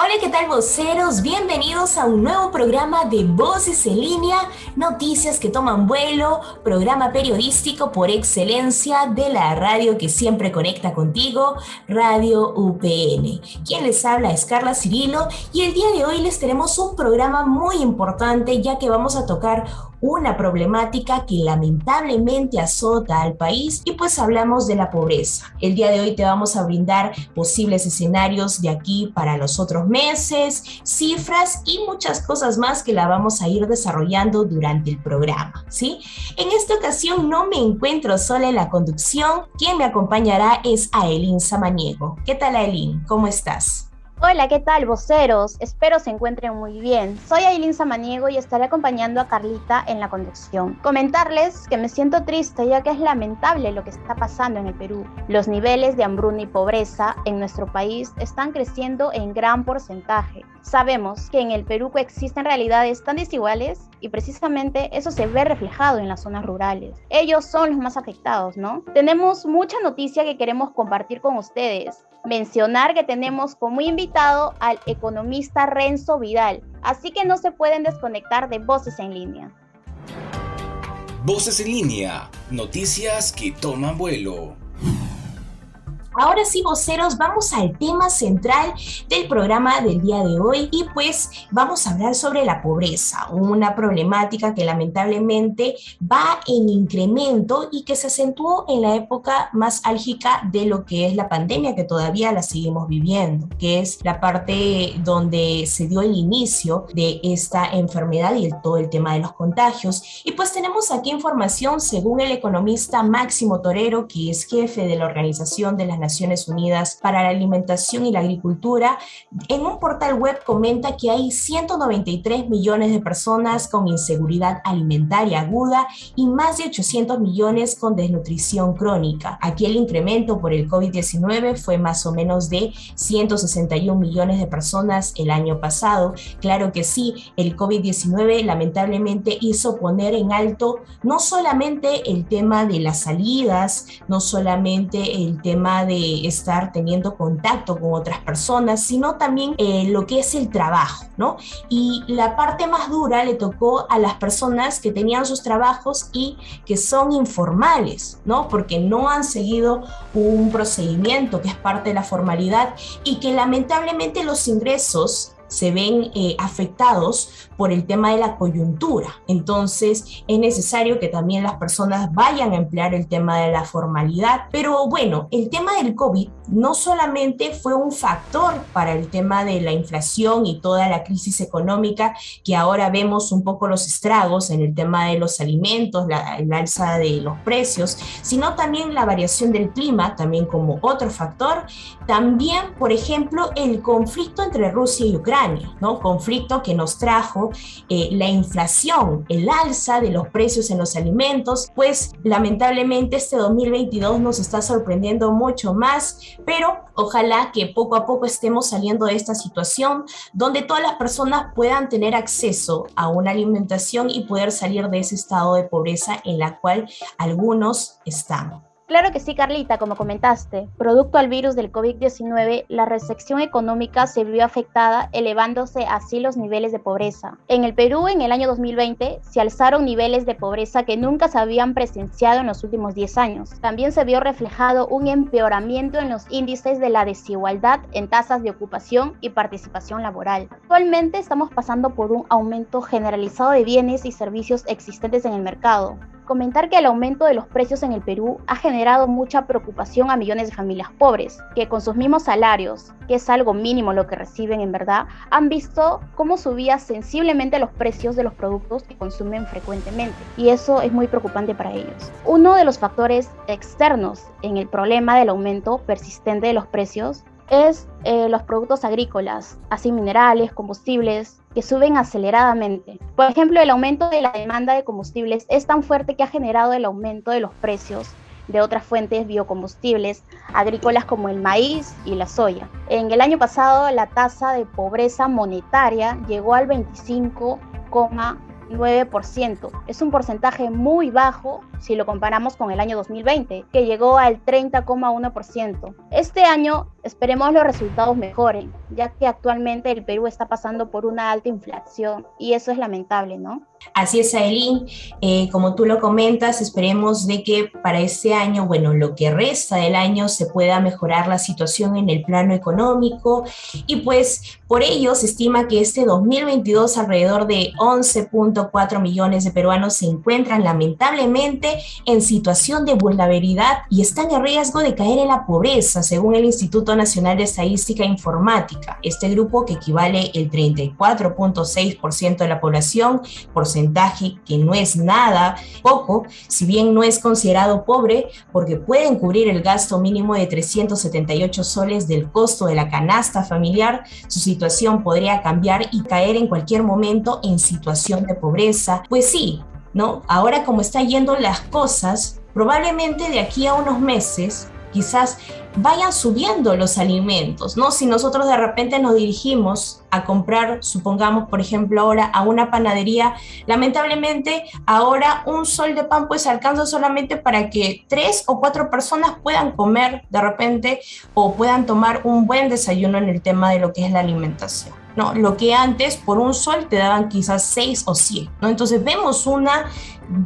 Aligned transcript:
Hola, 0.00 0.12
¿qué 0.20 0.28
tal 0.28 0.46
voceros? 0.46 1.22
Bienvenidos 1.22 1.98
a 1.98 2.04
un 2.04 2.22
nuevo 2.22 2.52
programa 2.52 3.06
de 3.06 3.24
Voces 3.24 3.84
en 3.84 4.00
línea, 4.00 4.38
noticias 4.76 5.40
que 5.40 5.48
toman 5.48 5.88
vuelo, 5.88 6.40
programa 6.62 7.10
periodístico 7.10 7.90
por 7.90 8.08
excelencia 8.08 9.12
de 9.12 9.28
la 9.28 9.56
radio 9.56 9.98
que 9.98 10.08
siempre 10.08 10.52
conecta 10.52 10.94
contigo, 10.94 11.56
Radio 11.88 12.54
UPN. 12.54 13.40
Quien 13.66 13.82
les 13.82 14.04
habla 14.04 14.30
es 14.30 14.44
Carla 14.44 14.76
Cirilo 14.76 15.26
y 15.52 15.62
el 15.62 15.74
día 15.74 15.90
de 15.90 16.04
hoy 16.04 16.18
les 16.18 16.38
tenemos 16.38 16.78
un 16.78 16.94
programa 16.94 17.44
muy 17.44 17.78
importante 17.82 18.62
ya 18.62 18.78
que 18.78 18.88
vamos 18.88 19.16
a 19.16 19.26
tocar 19.26 19.64
una 20.00 20.36
problemática 20.36 21.26
que 21.26 21.36
lamentablemente 21.36 22.60
azota 22.60 23.22
al 23.22 23.34
país 23.34 23.82
y 23.84 23.92
pues 23.92 24.18
hablamos 24.18 24.66
de 24.66 24.76
la 24.76 24.90
pobreza. 24.90 25.52
El 25.60 25.74
día 25.74 25.90
de 25.90 26.00
hoy 26.00 26.14
te 26.14 26.24
vamos 26.24 26.56
a 26.56 26.64
brindar 26.64 27.12
posibles 27.34 27.86
escenarios 27.86 28.60
de 28.60 28.68
aquí 28.68 29.10
para 29.14 29.36
los 29.36 29.58
otros 29.58 29.88
meses, 29.88 30.62
cifras 30.82 31.62
y 31.64 31.80
muchas 31.86 32.20
cosas 32.22 32.58
más 32.58 32.82
que 32.82 32.92
la 32.92 33.08
vamos 33.08 33.42
a 33.42 33.48
ir 33.48 33.66
desarrollando 33.66 34.44
durante 34.44 34.90
el 34.90 35.02
programa, 35.02 35.64
¿sí? 35.68 36.00
En 36.36 36.48
esta 36.52 36.74
ocasión 36.74 37.28
no 37.28 37.46
me 37.46 37.56
encuentro 37.56 38.18
sola 38.18 38.48
en 38.48 38.54
la 38.54 38.70
conducción, 38.70 39.42
quien 39.56 39.78
me 39.78 39.84
acompañará 39.84 40.60
es 40.64 40.88
Aelín 40.92 41.40
Samaniego. 41.40 42.16
¿Qué 42.24 42.34
tal 42.34 42.56
Aelín? 42.56 43.02
¿Cómo 43.06 43.26
estás? 43.26 43.87
Hola, 44.20 44.48
¿qué 44.48 44.58
tal, 44.58 44.84
voceros? 44.84 45.56
Espero 45.60 46.00
se 46.00 46.10
encuentren 46.10 46.52
muy 46.56 46.80
bien. 46.80 47.16
Soy 47.28 47.44
Aileen 47.44 47.72
Samaniego 47.72 48.28
y 48.28 48.36
estaré 48.36 48.64
acompañando 48.64 49.20
a 49.20 49.28
Carlita 49.28 49.84
en 49.86 50.00
la 50.00 50.10
conducción. 50.10 50.74
Comentarles 50.82 51.68
que 51.68 51.76
me 51.76 51.88
siento 51.88 52.24
triste 52.24 52.66
ya 52.66 52.82
que 52.82 52.90
es 52.90 52.98
lamentable 52.98 53.70
lo 53.70 53.84
que 53.84 53.90
está 53.90 54.16
pasando 54.16 54.58
en 54.58 54.66
el 54.66 54.74
Perú. 54.74 55.06
Los 55.28 55.46
niveles 55.46 55.96
de 55.96 56.02
hambruna 56.02 56.42
y 56.42 56.46
pobreza 56.46 57.14
en 57.26 57.38
nuestro 57.38 57.66
país 57.66 58.12
están 58.18 58.50
creciendo 58.50 59.12
en 59.12 59.34
gran 59.34 59.64
porcentaje. 59.64 60.44
Sabemos 60.62 61.30
que 61.30 61.38
en 61.38 61.52
el 61.52 61.64
Perú 61.64 61.92
coexisten 61.92 62.44
realidades 62.44 63.04
tan 63.04 63.16
desiguales 63.16 63.88
y 64.00 64.08
precisamente 64.08 64.90
eso 64.98 65.12
se 65.12 65.28
ve 65.28 65.44
reflejado 65.44 65.98
en 65.98 66.08
las 66.08 66.24
zonas 66.24 66.44
rurales. 66.44 67.00
Ellos 67.08 67.44
son 67.44 67.70
los 67.70 67.78
más 67.78 67.96
afectados, 67.96 68.56
¿no? 68.56 68.82
Tenemos 68.94 69.46
mucha 69.46 69.76
noticia 69.80 70.24
que 70.24 70.36
queremos 70.36 70.72
compartir 70.72 71.20
con 71.20 71.36
ustedes. 71.36 72.04
Mencionar 72.24 72.92
que 72.94 73.04
tenemos 73.04 73.54
como 73.54 73.80
invitado 73.80 74.54
al 74.60 74.78
economista 74.86 75.66
Renzo 75.66 76.18
Vidal, 76.18 76.62
así 76.82 77.10
que 77.10 77.24
no 77.24 77.38
se 77.38 77.52
pueden 77.52 77.84
desconectar 77.84 78.48
de 78.48 78.58
Voces 78.58 78.98
en 78.98 79.14
línea. 79.14 79.50
Voces 81.24 81.60
en 81.60 81.68
línea, 81.68 82.30
noticias 82.50 83.32
que 83.32 83.52
toman 83.52 83.96
vuelo. 83.96 84.57
Ahora 86.20 86.44
sí, 86.44 86.62
voceros, 86.62 87.16
vamos 87.16 87.52
al 87.52 87.78
tema 87.78 88.10
central 88.10 88.74
del 89.08 89.28
programa 89.28 89.80
del 89.80 90.02
día 90.02 90.18
de 90.24 90.40
hoy 90.40 90.68
y 90.72 90.84
pues 90.92 91.30
vamos 91.52 91.86
a 91.86 91.92
hablar 91.92 92.16
sobre 92.16 92.44
la 92.44 92.60
pobreza, 92.60 93.28
una 93.30 93.76
problemática 93.76 94.52
que 94.52 94.64
lamentablemente 94.64 95.76
va 96.02 96.40
en 96.48 96.68
incremento 96.70 97.68
y 97.70 97.84
que 97.84 97.94
se 97.94 98.08
acentuó 98.08 98.64
en 98.66 98.82
la 98.82 98.96
época 98.96 99.48
más 99.52 99.80
álgica 99.84 100.42
de 100.50 100.66
lo 100.66 100.84
que 100.84 101.06
es 101.06 101.14
la 101.14 101.28
pandemia, 101.28 101.76
que 101.76 101.84
todavía 101.84 102.32
la 102.32 102.42
seguimos 102.42 102.88
viviendo, 102.88 103.48
que 103.56 103.78
es 103.78 104.00
la 104.02 104.18
parte 104.18 104.94
donde 105.04 105.66
se 105.68 105.86
dio 105.86 106.00
el 106.00 106.16
inicio 106.16 106.86
de 106.94 107.20
esta 107.22 107.64
enfermedad 107.70 108.34
y 108.34 108.50
todo 108.60 108.78
el 108.78 108.90
tema 108.90 109.14
de 109.14 109.20
los 109.20 109.34
contagios. 109.34 110.02
Y 110.24 110.32
pues 110.32 110.52
tenemos 110.52 110.90
aquí 110.90 111.10
información 111.10 111.80
según 111.80 112.18
el 112.18 112.32
economista 112.32 113.04
Máximo 113.04 113.60
Torero, 113.60 114.08
que 114.08 114.30
es 114.30 114.46
jefe 114.46 114.88
de 114.88 114.96
la 114.96 115.06
Organización 115.06 115.76
de 115.76 115.86
las 115.86 115.96
Naciones 115.96 116.07
Unidas 116.48 116.98
para 117.00 117.22
la 117.22 117.30
Alimentación 117.30 118.06
y 118.06 118.12
la 118.12 118.20
Agricultura, 118.20 118.98
en 119.48 119.66
un 119.66 119.78
portal 119.78 120.14
web 120.14 120.42
comenta 120.44 120.96
que 120.96 121.10
hay 121.10 121.30
193 121.30 122.48
millones 122.48 122.92
de 122.92 123.00
personas 123.00 123.68
con 123.68 123.88
inseguridad 123.88 124.60
alimentaria 124.64 125.40
aguda 125.40 125.86
y 126.16 126.26
más 126.26 126.58
de 126.58 126.64
800 126.64 127.20
millones 127.20 127.76
con 127.76 127.96
desnutrición 127.96 128.74
crónica. 128.74 129.38
Aquí 129.40 129.66
el 129.66 129.76
incremento 129.76 130.40
por 130.40 130.52
el 130.52 130.68
COVID-19 130.68 131.56
fue 131.56 131.78
más 131.78 132.06
o 132.06 132.12
menos 132.12 132.48
de 132.48 132.72
161 132.94 133.98
millones 133.98 134.38
de 134.38 134.46
personas 134.46 135.12
el 135.16 135.30
año 135.30 135.60
pasado. 135.60 136.14
Claro 136.40 136.72
que 136.72 136.84
sí, 136.84 137.32
el 137.36 137.56
COVID-19 137.56 138.44
lamentablemente 138.44 139.38
hizo 139.40 139.78
poner 139.78 140.14
en 140.14 140.32
alto 140.32 140.80
no 141.02 141.18
solamente 141.18 142.10
el 142.10 142.26
tema 142.26 142.66
de 142.66 142.80
las 142.80 143.00
salidas, 143.00 143.86
no 144.08 144.20
solamente 144.20 145.16
el 145.22 145.40
tema 145.42 145.84
de 145.88 146.26
estar 146.26 146.72
teniendo 146.72 147.16
contacto 147.16 147.78
con 147.78 147.94
otras 147.94 148.20
personas, 148.20 148.82
sino 148.82 149.16
también 149.16 149.54
eh, 149.58 149.86
lo 149.88 150.06
que 150.06 150.20
es 150.20 150.34
el 150.36 150.50
trabajo, 150.50 151.06
¿no? 151.16 151.36
Y 151.68 152.04
la 152.06 152.36
parte 152.36 152.66
más 152.66 152.88
dura 152.90 153.24
le 153.24 153.34
tocó 153.34 153.86
a 153.90 153.98
las 153.98 154.14
personas 154.14 154.78
que 154.80 154.92
tenían 154.92 155.26
sus 155.26 155.42
trabajos 155.42 156.10
y 156.12 156.36
que 156.64 156.76
son 156.76 157.12
informales, 157.12 158.20
¿no? 158.24 158.48
Porque 158.48 158.78
no 158.78 159.08
han 159.08 159.24
seguido 159.24 159.82
un 160.14 160.52
procedimiento 160.52 161.42
que 161.42 161.48
es 161.48 161.56
parte 161.56 161.90
de 161.90 161.94
la 161.94 162.04
formalidad 162.04 162.74
y 163.02 163.16
que 163.16 163.32
lamentablemente 163.32 164.22
los 164.22 164.46
ingresos 164.46 165.34
se 165.48 165.70
ven 165.70 166.10
eh, 166.14 166.36
afectados 166.38 167.48
por 167.56 167.72
el 167.72 167.86
tema 167.86 168.12
de 168.12 168.18
la 168.18 168.36
coyuntura. 168.36 169.08
Entonces 169.26 170.22
es 170.26 170.38
necesario 170.38 171.00
que 171.00 171.08
también 171.08 171.42
las 171.42 171.56
personas 171.56 172.12
vayan 172.12 172.52
a 172.52 172.56
emplear 172.56 172.94
el 172.94 173.08
tema 173.08 173.40
de 173.40 173.50
la 173.50 173.64
formalidad. 173.64 174.42
Pero 174.52 174.86
bueno, 174.86 175.28
el 175.30 175.50
tema 175.50 175.74
del 175.74 175.94
COVID 175.94 176.28
no 176.48 176.74
solamente 176.74 177.52
fue 177.52 177.74
un 177.74 177.92
factor 177.92 178.54
para 178.72 178.92
el 178.92 179.08
tema 179.08 179.44
de 179.44 179.60
la 179.60 179.72
inflación 179.72 180.46
y 180.46 180.60
toda 180.60 180.88
la 180.88 181.02
crisis 181.02 181.40
económica 181.40 182.14
que 182.44 182.54
ahora 182.54 182.90
vemos 182.90 183.32
un 183.32 183.42
poco 183.42 183.66
los 183.66 183.86
estragos 183.86 184.50
en 184.50 184.62
el 184.62 184.74
tema 184.74 185.06
de 185.06 185.18
los 185.18 185.40
alimentos, 185.40 186.06
la, 186.06 186.38
el 186.38 186.52
alza 186.52 186.98
de 186.98 187.20
los 187.20 187.38
precios, 187.40 187.98
sino 188.22 188.54
también 188.54 188.94
la 188.94 189.04
variación 189.04 189.52
del 189.52 189.70
clima, 189.70 190.16
también 190.16 190.46
como 190.46 190.78
otro 190.82 191.10
factor. 191.10 191.64
También, 192.06 192.74
por 192.78 192.92
ejemplo, 192.92 193.50
el 193.56 193.82
conflicto 193.82 194.42
entre 194.42 194.70
Rusia 194.70 195.06
y 195.06 195.16
Ucrania, 195.16 195.37
¿no? 195.80 196.00
Conflicto 196.00 196.62
que 196.62 196.74
nos 196.74 196.98
trajo 196.98 197.50
eh, 197.88 198.08
la 198.12 198.28
inflación, 198.28 199.24
el 199.28 199.48
alza 199.48 200.00
de 200.00 200.10
los 200.10 200.28
precios 200.28 200.70
en 200.70 200.78
los 200.78 200.96
alimentos, 200.96 201.70
pues 201.74 202.12
lamentablemente 202.24 203.16
este 203.16 203.36
2022 203.36 204.20
nos 204.20 204.38
está 204.38 204.62
sorprendiendo 204.62 205.30
mucho 205.32 205.74
más, 205.74 206.20
pero 206.44 206.84
ojalá 206.94 207.52
que 207.52 207.66
poco 207.66 207.96
a 207.96 208.06
poco 208.06 208.26
estemos 208.26 208.68
saliendo 208.68 209.06
de 209.06 209.14
esta 209.14 209.34
situación 209.34 210.04
donde 210.32 210.62
todas 210.62 210.82
las 210.82 210.94
personas 210.94 211.52
puedan 211.54 211.88
tener 211.88 212.14
acceso 212.14 212.86
a 212.96 213.08
una 213.08 213.30
alimentación 213.30 214.10
y 214.10 214.24
poder 214.24 214.52
salir 214.52 214.88
de 214.88 214.98
ese 214.98 215.14
estado 215.14 215.54
de 215.54 215.64
pobreza 215.64 216.20
en 216.24 216.38
la 216.38 216.58
cual 216.58 216.88
algunos 217.18 217.98
estamos. 218.04 218.67
Claro 218.88 219.12
que 219.12 219.20
sí, 219.20 219.34
Carlita, 219.34 219.76
como 219.76 219.96
comentaste. 219.96 220.66
Producto 220.78 221.18
al 221.18 221.28
virus 221.28 221.54
del 221.54 221.70
COVID-19, 221.70 222.64
la 222.68 222.86
recesión 222.86 223.38
económica 223.38 224.06
se 224.06 224.24
vio 224.24 224.42
afectada, 224.42 225.10
elevándose 225.12 225.84
así 225.84 226.20
los 226.20 226.38
niveles 226.38 226.72
de 226.72 226.78
pobreza. 226.78 227.36
En 227.48 227.64
el 227.64 227.74
Perú, 227.74 228.08
en 228.08 228.22
el 228.22 228.32
año 228.32 228.48
2020, 228.48 229.18
se 229.20 229.42
alzaron 229.42 229.84
niveles 229.84 230.24
de 230.24 230.34
pobreza 230.34 230.84
que 230.84 230.96
nunca 230.96 231.28
se 231.28 231.38
habían 231.38 231.74
presenciado 231.74 232.40
en 232.40 232.46
los 232.46 232.64
últimos 232.64 232.94
10 232.94 233.18
años. 233.18 233.50
También 233.60 233.92
se 233.92 234.04
vio 234.04 234.20
reflejado 234.20 234.86
un 234.86 235.06
empeoramiento 235.06 235.98
en 235.98 236.08
los 236.08 236.24
índices 236.30 236.80
de 236.80 236.88
la 236.88 237.04
desigualdad 237.04 237.80
en 237.92 238.08
tasas 238.08 238.42
de 238.42 238.52
ocupación 238.52 239.18
y 239.20 239.28
participación 239.28 240.02
laboral. 240.02 240.48
Actualmente 240.50 241.18
estamos 241.18 241.50
pasando 241.52 241.90
por 241.90 242.10
un 242.10 242.24
aumento 242.30 242.80
generalizado 242.80 243.50
de 243.50 243.64
bienes 243.64 244.06
y 244.06 244.12
servicios 244.12 244.64
existentes 244.66 245.26
en 245.26 245.34
el 245.34 245.42
mercado 245.42 245.98
comentar 246.28 246.68
que 246.68 246.76
el 246.76 246.84
aumento 246.84 247.24
de 247.24 247.32
los 247.32 247.46
precios 247.46 247.82
en 247.82 247.92
el 247.92 248.02
Perú 248.02 248.38
ha 248.46 248.54
generado 248.54 249.08
mucha 249.08 249.46
preocupación 249.46 250.10
a 250.10 250.16
millones 250.16 250.50
de 250.50 250.54
familias 250.54 250.90
pobres, 250.98 251.38
que 251.56 251.68
con 251.68 251.80
sus 251.80 251.96
mismos 251.96 252.24
salarios, 252.24 252.92
que 253.08 253.14
es 253.14 253.30
algo 253.30 253.54
mínimo 253.54 253.94
lo 253.94 254.06
que 254.06 254.14
reciben 254.14 254.60
en 254.60 254.70
verdad, 254.70 255.06
han 255.30 255.48
visto 255.48 256.00
cómo 256.14 256.36
subía 256.36 256.78
sensiblemente 256.78 257.58
los 257.58 257.70
precios 257.70 258.14
de 258.14 258.24
los 258.24 258.34
productos 258.34 258.82
que 258.82 258.96
consumen 258.96 259.46
frecuentemente. 259.46 260.14
Y 260.36 260.50
eso 260.50 260.82
es 260.82 260.92
muy 260.92 261.06
preocupante 261.06 261.54
para 261.54 261.72
ellos. 261.72 262.12
Uno 262.26 262.54
de 262.54 262.66
los 262.66 262.78
factores 262.78 263.30
externos 263.46 264.26
en 264.42 264.58
el 264.58 264.68
problema 264.68 265.18
del 265.18 265.30
aumento 265.30 265.78
persistente 265.78 266.48
de 266.48 266.52
los 266.52 266.66
precios 266.66 267.24
es 267.50 267.88
eh, 268.04 268.28
los 268.28 268.42
productos 268.42 268.84
agrícolas, 268.84 269.58
así 269.70 269.92
minerales, 269.92 270.52
combustibles, 270.52 271.40
que 271.54 271.62
suben 271.62 271.96
aceleradamente. 271.96 272.98
Por 273.16 273.30
ejemplo, 273.30 273.60
el 273.60 273.70
aumento 273.70 274.08
de 274.10 274.22
la 274.22 274.32
demanda 274.32 274.74
de 274.74 274.84
combustibles 274.84 275.46
es 275.48 275.66
tan 275.66 275.82
fuerte 275.82 276.14
que 276.14 276.22
ha 276.22 276.28
generado 276.28 276.72
el 276.72 276.84
aumento 276.84 277.30
de 277.30 277.40
los 277.40 277.52
precios 277.54 278.08
de 278.48 278.60
otras 278.60 278.82
fuentes 278.82 279.26
biocombustibles 279.26 280.24
agrícolas 280.54 281.04
como 281.04 281.28
el 281.28 281.40
maíz 281.40 281.94
y 282.04 282.14
la 282.14 282.26
soya. 282.26 282.68
En 282.88 283.10
el 283.10 283.20
año 283.20 283.38
pasado 283.38 283.90
la 283.90 284.06
tasa 284.06 284.52
de 284.52 284.64
pobreza 284.64 285.28
monetaria 285.28 286.18
llegó 286.26 286.54
al 286.54 286.66
25,9%. 288.68 289.70
Es 289.86 290.02
un 290.02 290.10
porcentaje 290.10 290.70
muy 290.70 291.10
bajo 291.10 291.60
si 291.80 291.96
lo 291.96 292.06
comparamos 292.06 292.56
con 292.56 292.70
el 292.70 292.80
año 292.80 292.96
2020, 292.96 293.64
que 293.72 293.86
llegó 293.86 294.18
al 294.18 294.44
30,1%. 294.44 295.94
Este 296.10 296.44
año 296.44 296.88
esperemos 297.02 297.52
los 297.52 297.62
resultados 297.62 298.16
mejoren, 298.16 298.72
ya 298.90 299.10
que 299.10 299.26
actualmente 299.26 299.90
el 299.90 300.04
Perú 300.04 300.26
está 300.26 300.46
pasando 300.46 300.90
por 300.90 301.06
una 301.06 301.30
alta 301.30 301.48
inflación 301.48 302.26
y 302.38 302.54
eso 302.54 302.72
es 302.72 302.78
lamentable, 302.78 303.38
¿no? 303.38 303.62
Así 303.94 304.20
es, 304.20 304.34
Ailín. 304.34 304.86
Eh, 305.20 305.48
como 305.50 305.74
tú 305.74 305.84
lo 305.84 306.00
comentas, 306.00 306.60
esperemos 306.60 307.26
de 307.26 307.42
que 307.42 307.70
para 307.82 308.00
este 308.00 308.34
año, 308.34 308.66
bueno, 308.66 308.94
lo 308.94 309.14
que 309.14 309.30
resta 309.30 309.76
del 309.76 309.94
año 309.94 310.28
se 310.28 310.46
pueda 310.46 310.80
mejorar 310.80 311.26
la 311.26 311.38
situación 311.38 311.96
en 311.96 312.08
el 312.08 312.22
plano 312.22 312.54
económico 312.54 313.44
y 313.86 313.96
pues 313.96 314.58
por 314.68 314.82
ello 314.82 315.14
se 315.14 315.26
estima 315.26 315.66
que 315.66 315.80
este 315.80 316.04
2022 316.04 316.98
alrededor 316.98 317.46
de 317.46 317.72
11.4 317.78 319.00
millones 319.00 319.44
de 319.44 319.50
peruanos 319.50 319.94
se 319.94 320.06
encuentran 320.06 320.62
lamentablemente 320.62 321.78
en 322.04 322.20
situación 322.20 322.84
de 322.84 322.94
vulnerabilidad 322.94 323.78
y 323.90 324.02
están 324.02 324.30
en 324.30 324.42
riesgo 324.42 324.80
de 324.80 324.94
caer 324.94 325.18
en 325.18 325.28
la 325.28 325.46
pobreza, 325.46 326.02
según 326.02 326.34
el 326.34 326.44
Instituto 326.44 326.94
Nacional 326.94 327.38
de 327.38 327.44
Estadística 327.44 328.04
e 328.04 328.08
Informática. 328.08 328.98
Este 329.02 329.28
grupo, 329.30 329.64
que 329.64 329.74
equivale 329.74 330.30
el 330.34 330.50
34.6% 330.50 332.36
de 332.36 332.48
la 332.48 332.60
población, 332.60 333.22
porcentaje 333.68 334.38
que 334.46 334.56
no 334.56 334.72
es 334.72 334.96
nada 334.96 335.56
poco, 335.82 336.24
si 336.48 336.64
bien 336.64 336.94
no 336.94 337.02
es 337.02 337.18
considerado 337.18 337.84
pobre, 337.84 338.28
porque 338.50 338.76
pueden 338.76 339.18
cubrir 339.18 339.46
el 339.48 339.62
gasto 339.62 339.98
mínimo 339.98 340.34
de 340.34 340.46
378 340.46 341.62
soles 341.64 342.08
del 342.08 342.30
costo 342.30 342.64
de 342.64 342.74
la 342.74 342.88
canasta 342.88 343.44
familiar, 343.44 344.04
su 344.26 344.40
situación 344.40 345.02
podría 345.02 345.42
cambiar 345.42 345.82
y 345.92 346.02
caer 346.02 346.36
en 346.36 346.46
cualquier 346.46 346.82
momento 346.82 347.40
en 347.44 347.58
situación 347.58 348.24
de 348.24 348.34
pobreza. 348.34 349.02
Pues 349.10 349.26
sí, 349.26 349.60
¿no? 349.92 350.22
Ahora 350.28 350.64
como 350.64 350.80
están 350.80 351.06
yendo 351.06 351.36
las 351.36 351.60
cosas, 351.60 352.40
probablemente 352.54 353.28
de 353.28 353.40
aquí 353.40 353.66
a 353.66 353.74
unos 353.74 354.00
meses 354.00 354.68
quizás 354.94 355.36
vayan 355.80 356.12
subiendo 356.12 356.76
los 356.76 356.98
alimentos, 356.98 357.76
¿no? 357.76 357.90
Si 357.90 358.06
nosotros 358.06 358.46
de 358.46 358.56
repente 358.56 358.98
nos 358.98 359.14
dirigimos 359.14 360.02
a 360.10 360.24
comprar, 360.24 360.78
supongamos, 360.82 361.48
por 361.48 361.60
ejemplo, 361.60 362.00
ahora 362.00 362.26
a 362.26 362.42
una 362.42 362.70
panadería, 362.70 363.34
lamentablemente 363.66 364.64
ahora 364.86 365.42
un 365.46 365.66
sol 365.66 365.94
de 365.94 366.04
pan 366.04 366.28
pues 366.28 366.46
alcanza 366.46 366.86
solamente 366.86 367.36
para 367.36 367.70
que 367.70 368.04
tres 368.08 368.44
o 368.46 368.60
cuatro 368.60 368.90
personas 368.90 369.36
puedan 369.42 369.72
comer 369.72 370.22
de 370.30 370.40
repente 370.40 371.00
o 371.34 371.54
puedan 371.54 371.86
tomar 371.86 372.22
un 372.24 372.46
buen 372.46 372.68
desayuno 372.68 373.18
en 373.18 373.28
el 373.28 373.42
tema 373.42 373.70
de 373.70 373.78
lo 373.78 373.92
que 373.92 374.04
es 374.04 374.12
la 374.12 374.20
alimentación. 374.20 374.94
¿no? 375.16 375.34
Lo 375.34 375.56
que 375.56 375.74
antes 375.74 376.16
por 376.16 376.38
un 376.38 376.54
sol 376.54 376.86
te 376.88 376.96
daban 376.96 377.28
quizás 377.28 377.64
seis 377.64 378.04
o 378.06 378.14
siete, 378.14 378.50
¿no? 378.60 378.68
Entonces 378.68 379.02
vemos 379.02 379.48
una 379.48 379.86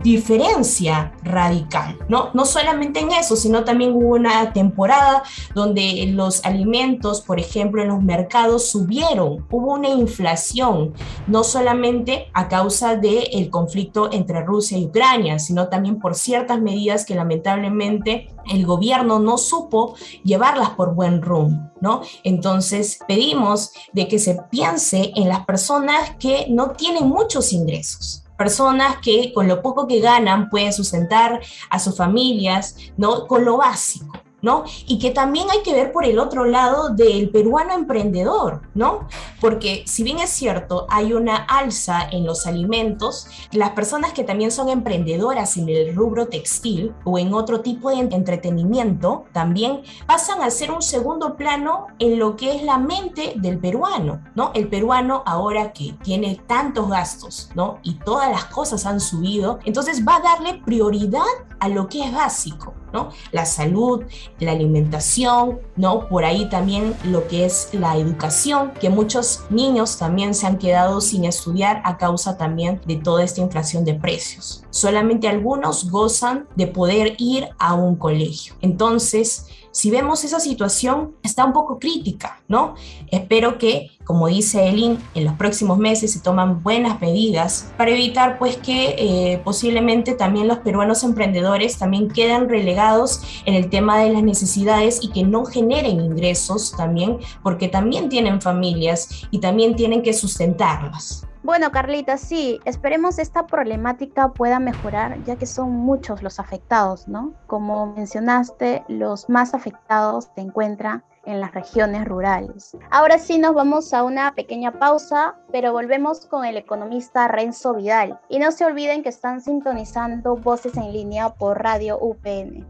diferencia 0.02 1.12
radical, 1.22 1.98
¿no? 2.08 2.30
No 2.34 2.44
solamente 2.44 3.00
en 3.00 3.12
eso, 3.12 3.36
sino 3.36 3.64
también 3.64 3.92
hubo 3.94 4.14
una 4.14 4.52
temporada 4.52 5.22
donde 5.54 6.06
los 6.12 6.44
alimentos, 6.44 7.20
por 7.20 7.40
ejemplo, 7.40 7.82
en 7.82 7.88
los 7.88 8.02
mercados 8.02 8.68
subieron, 8.68 9.44
hubo 9.50 9.72
una 9.72 9.88
inflación, 9.88 10.94
no 11.26 11.42
solamente 11.44 12.28
a 12.32 12.48
causa 12.48 12.96
del 12.96 13.50
conflicto 13.50 14.12
entre 14.12 14.42
Rusia 14.42 14.78
y 14.78 14.86
Ucrania, 14.86 15.38
sino 15.38 15.68
también 15.68 15.98
por 15.98 16.14
ciertas 16.14 16.60
medidas 16.60 17.04
que 17.04 17.14
lamentablemente 17.14 18.28
el 18.50 18.66
gobierno 18.66 19.18
no 19.18 19.38
supo 19.38 19.94
llevarlas 20.24 20.70
por 20.70 20.94
buen 20.94 21.22
rumbo, 21.22 21.70
¿no? 21.80 22.02
Entonces 22.24 22.98
pedimos 23.06 23.72
de 23.92 24.08
que 24.08 24.18
se 24.18 24.40
piense 24.50 25.12
en 25.16 25.28
las 25.28 25.44
personas 25.44 26.16
que 26.18 26.46
no 26.48 26.70
tienen 26.70 27.08
muchos 27.08 27.52
ingresos 27.52 28.21
personas 28.36 28.96
que 28.98 29.32
con 29.32 29.48
lo 29.48 29.62
poco 29.62 29.86
que 29.86 30.00
ganan 30.00 30.48
pueden 30.50 30.72
sustentar 30.72 31.40
a 31.70 31.78
sus 31.78 31.96
familias, 31.96 32.76
¿no? 32.96 33.26
Con 33.26 33.44
lo 33.44 33.58
básico. 33.58 34.12
¿No? 34.42 34.64
Y 34.86 34.98
que 34.98 35.10
también 35.10 35.48
hay 35.50 35.62
que 35.62 35.72
ver 35.72 35.92
por 35.92 36.04
el 36.04 36.18
otro 36.18 36.44
lado 36.44 36.90
del 36.90 37.30
peruano 37.30 37.72
emprendedor, 37.72 38.62
¿no? 38.74 39.08
Porque 39.40 39.84
si 39.86 40.02
bien 40.02 40.18
es 40.18 40.30
cierto, 40.30 40.86
hay 40.90 41.14
una 41.14 41.36
alza 41.36 42.08
en 42.10 42.26
los 42.26 42.46
alimentos, 42.46 43.26
las 43.52 43.70
personas 43.70 44.12
que 44.12 44.24
también 44.24 44.50
son 44.50 44.68
emprendedoras 44.68 45.56
en 45.56 45.68
el 45.68 45.94
rubro 45.94 46.26
textil 46.26 46.92
o 47.04 47.18
en 47.18 47.32
otro 47.32 47.60
tipo 47.60 47.88
de 47.90 47.96
entretenimiento, 47.96 49.24
también 49.32 49.82
pasan 50.06 50.42
a 50.42 50.50
ser 50.50 50.70
un 50.70 50.82
segundo 50.82 51.36
plano 51.36 51.86
en 51.98 52.18
lo 52.18 52.36
que 52.36 52.54
es 52.54 52.62
la 52.62 52.78
mente 52.78 53.32
del 53.36 53.58
peruano, 53.58 54.22
¿no? 54.34 54.50
El 54.54 54.68
peruano 54.68 55.22
ahora 55.24 55.72
que 55.72 55.94
tiene 56.02 56.40
tantos 56.46 56.88
gastos. 56.88 57.48
Y 57.82 57.94
todas 57.94 58.30
las 58.30 58.46
cosas 58.46 58.86
han 58.86 58.98
subido, 58.98 59.58
entonces 59.64 60.04
va 60.06 60.16
a 60.16 60.20
darle 60.20 60.60
prioridad 60.64 61.22
a 61.60 61.68
lo 61.68 61.88
que 61.88 62.04
es 62.04 62.12
básico, 62.12 62.74
¿no? 62.92 63.10
La 63.30 63.44
salud, 63.44 64.04
la 64.38 64.52
alimentación, 64.52 65.60
¿no? 65.76 66.08
Por 66.08 66.24
ahí 66.24 66.48
también 66.48 66.94
lo 67.04 67.26
que 67.28 67.44
es 67.44 67.70
la 67.72 67.96
educación, 67.96 68.72
que 68.80 68.90
muchos 68.90 69.44
niños 69.50 69.98
también 69.98 70.34
se 70.34 70.46
han 70.46 70.58
quedado 70.58 71.00
sin 71.00 71.24
estudiar 71.24 71.82
a 71.84 71.96
causa 71.96 72.36
también 72.36 72.80
de 72.86 72.96
toda 72.96 73.24
esta 73.24 73.40
inflación 73.40 73.84
de 73.84 73.94
precios. 73.94 74.64
Solamente 74.70 75.28
algunos 75.28 75.90
gozan 75.90 76.46
de 76.56 76.66
poder 76.66 77.14
ir 77.18 77.48
a 77.58 77.74
un 77.74 77.96
colegio. 77.96 78.54
Entonces, 78.60 79.46
si 79.72 79.90
vemos 79.90 80.22
esa 80.22 80.38
situación, 80.38 81.16
está 81.22 81.44
un 81.44 81.52
poco 81.52 81.78
crítica, 81.78 82.40
¿no? 82.46 82.74
Espero 83.10 83.58
que, 83.58 83.90
como 84.04 84.28
dice 84.28 84.68
Elin, 84.68 84.98
en 85.14 85.24
los 85.24 85.34
próximos 85.34 85.78
meses 85.78 86.12
se 86.12 86.20
toman 86.20 86.62
buenas 86.62 87.00
medidas 87.00 87.72
para 87.78 87.90
evitar, 87.90 88.38
pues, 88.38 88.58
que 88.58 88.94
eh, 88.98 89.40
posiblemente 89.42 90.12
también 90.12 90.46
los 90.46 90.58
peruanos 90.58 91.02
emprendedores 91.02 91.78
también 91.78 92.10
queden 92.10 92.50
relegados 92.50 93.22
en 93.46 93.54
el 93.54 93.70
tema 93.70 93.98
de 93.98 94.12
las 94.12 94.22
necesidades 94.22 95.00
y 95.02 95.10
que 95.10 95.24
no 95.24 95.46
generen 95.46 96.00
ingresos 96.00 96.72
también, 96.76 97.18
porque 97.42 97.68
también 97.68 98.10
tienen 98.10 98.42
familias 98.42 99.26
y 99.30 99.38
también 99.38 99.74
tienen 99.74 100.02
que 100.02 100.12
sustentarlas. 100.12 101.26
Bueno, 101.44 101.72
Carlita, 101.72 102.18
sí, 102.18 102.60
esperemos 102.64 103.18
esta 103.18 103.48
problemática 103.48 104.28
pueda 104.28 104.60
mejorar, 104.60 105.24
ya 105.24 105.34
que 105.34 105.46
son 105.46 105.72
muchos 105.72 106.22
los 106.22 106.38
afectados, 106.38 107.08
¿no? 107.08 107.32
Como 107.48 107.94
mencionaste, 107.94 108.84
los 108.86 109.28
más 109.28 109.52
afectados 109.52 110.28
se 110.36 110.40
encuentran 110.40 111.02
en 111.24 111.40
las 111.40 111.52
regiones 111.52 112.04
rurales. 112.04 112.76
Ahora 112.90 113.18
sí 113.18 113.38
nos 113.38 113.54
vamos 113.54 113.92
a 113.92 114.04
una 114.04 114.34
pequeña 114.36 114.78
pausa, 114.78 115.34
pero 115.50 115.72
volvemos 115.72 116.26
con 116.26 116.44
el 116.44 116.56
economista 116.56 117.26
Renzo 117.26 117.74
Vidal. 117.74 118.20
Y 118.28 118.38
no 118.38 118.52
se 118.52 118.64
olviden 118.64 119.02
que 119.02 119.08
están 119.08 119.40
sintonizando 119.40 120.36
Voces 120.36 120.76
en 120.76 120.92
línea 120.92 121.30
por 121.30 121.60
Radio 121.60 121.98
UPN. 122.00 122.64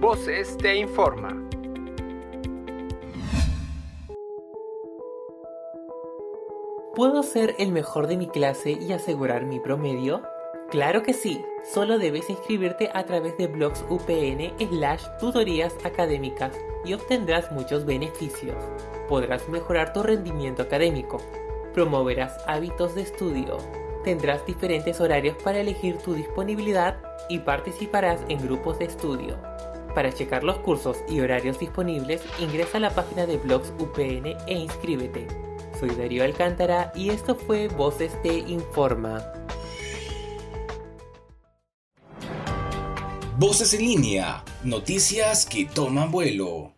Voces 0.00 0.56
te 0.58 0.76
informa. 0.76 1.47
¿Puedo 6.98 7.22
ser 7.22 7.54
el 7.60 7.70
mejor 7.70 8.08
de 8.08 8.16
mi 8.16 8.26
clase 8.26 8.72
y 8.72 8.90
asegurar 8.90 9.46
mi 9.46 9.60
promedio? 9.60 10.24
Claro 10.68 11.04
que 11.04 11.12
sí, 11.12 11.44
solo 11.72 11.96
debes 11.96 12.28
inscribirte 12.28 12.90
a 12.92 13.04
través 13.04 13.38
de 13.38 13.46
blogs 13.46 13.84
UPN 13.88 14.52
slash 14.68 15.04
tutorías 15.20 15.76
académicas 15.84 16.58
y 16.84 16.94
obtendrás 16.94 17.52
muchos 17.52 17.84
beneficios. 17.84 18.56
Podrás 19.08 19.48
mejorar 19.48 19.92
tu 19.92 20.02
rendimiento 20.02 20.62
académico, 20.62 21.18
promoverás 21.72 22.36
hábitos 22.48 22.96
de 22.96 23.02
estudio, 23.02 23.58
tendrás 24.02 24.44
diferentes 24.44 25.00
horarios 25.00 25.36
para 25.36 25.60
elegir 25.60 25.98
tu 25.98 26.14
disponibilidad 26.14 27.00
y 27.28 27.38
participarás 27.38 28.22
en 28.28 28.42
grupos 28.42 28.80
de 28.80 28.86
estudio. 28.86 29.36
Para 29.94 30.12
checar 30.12 30.42
los 30.42 30.58
cursos 30.58 30.98
y 31.08 31.20
horarios 31.20 31.60
disponibles, 31.60 32.24
ingresa 32.40 32.78
a 32.78 32.80
la 32.80 32.90
página 32.90 33.24
de 33.24 33.36
blogs 33.36 33.72
UPN 33.78 34.36
e 34.48 34.54
inscríbete. 34.54 35.47
Soy 35.78 35.90
Darío 35.90 36.24
Alcántara 36.24 36.90
y 36.96 37.10
esto 37.10 37.36
fue 37.36 37.68
Voces 37.68 38.20
Te 38.20 38.38
Informa. 38.38 39.22
Voces 43.38 43.74
en 43.74 43.82
línea, 43.82 44.42
noticias 44.64 45.46
que 45.46 45.66
toman 45.66 46.10
vuelo. 46.10 46.72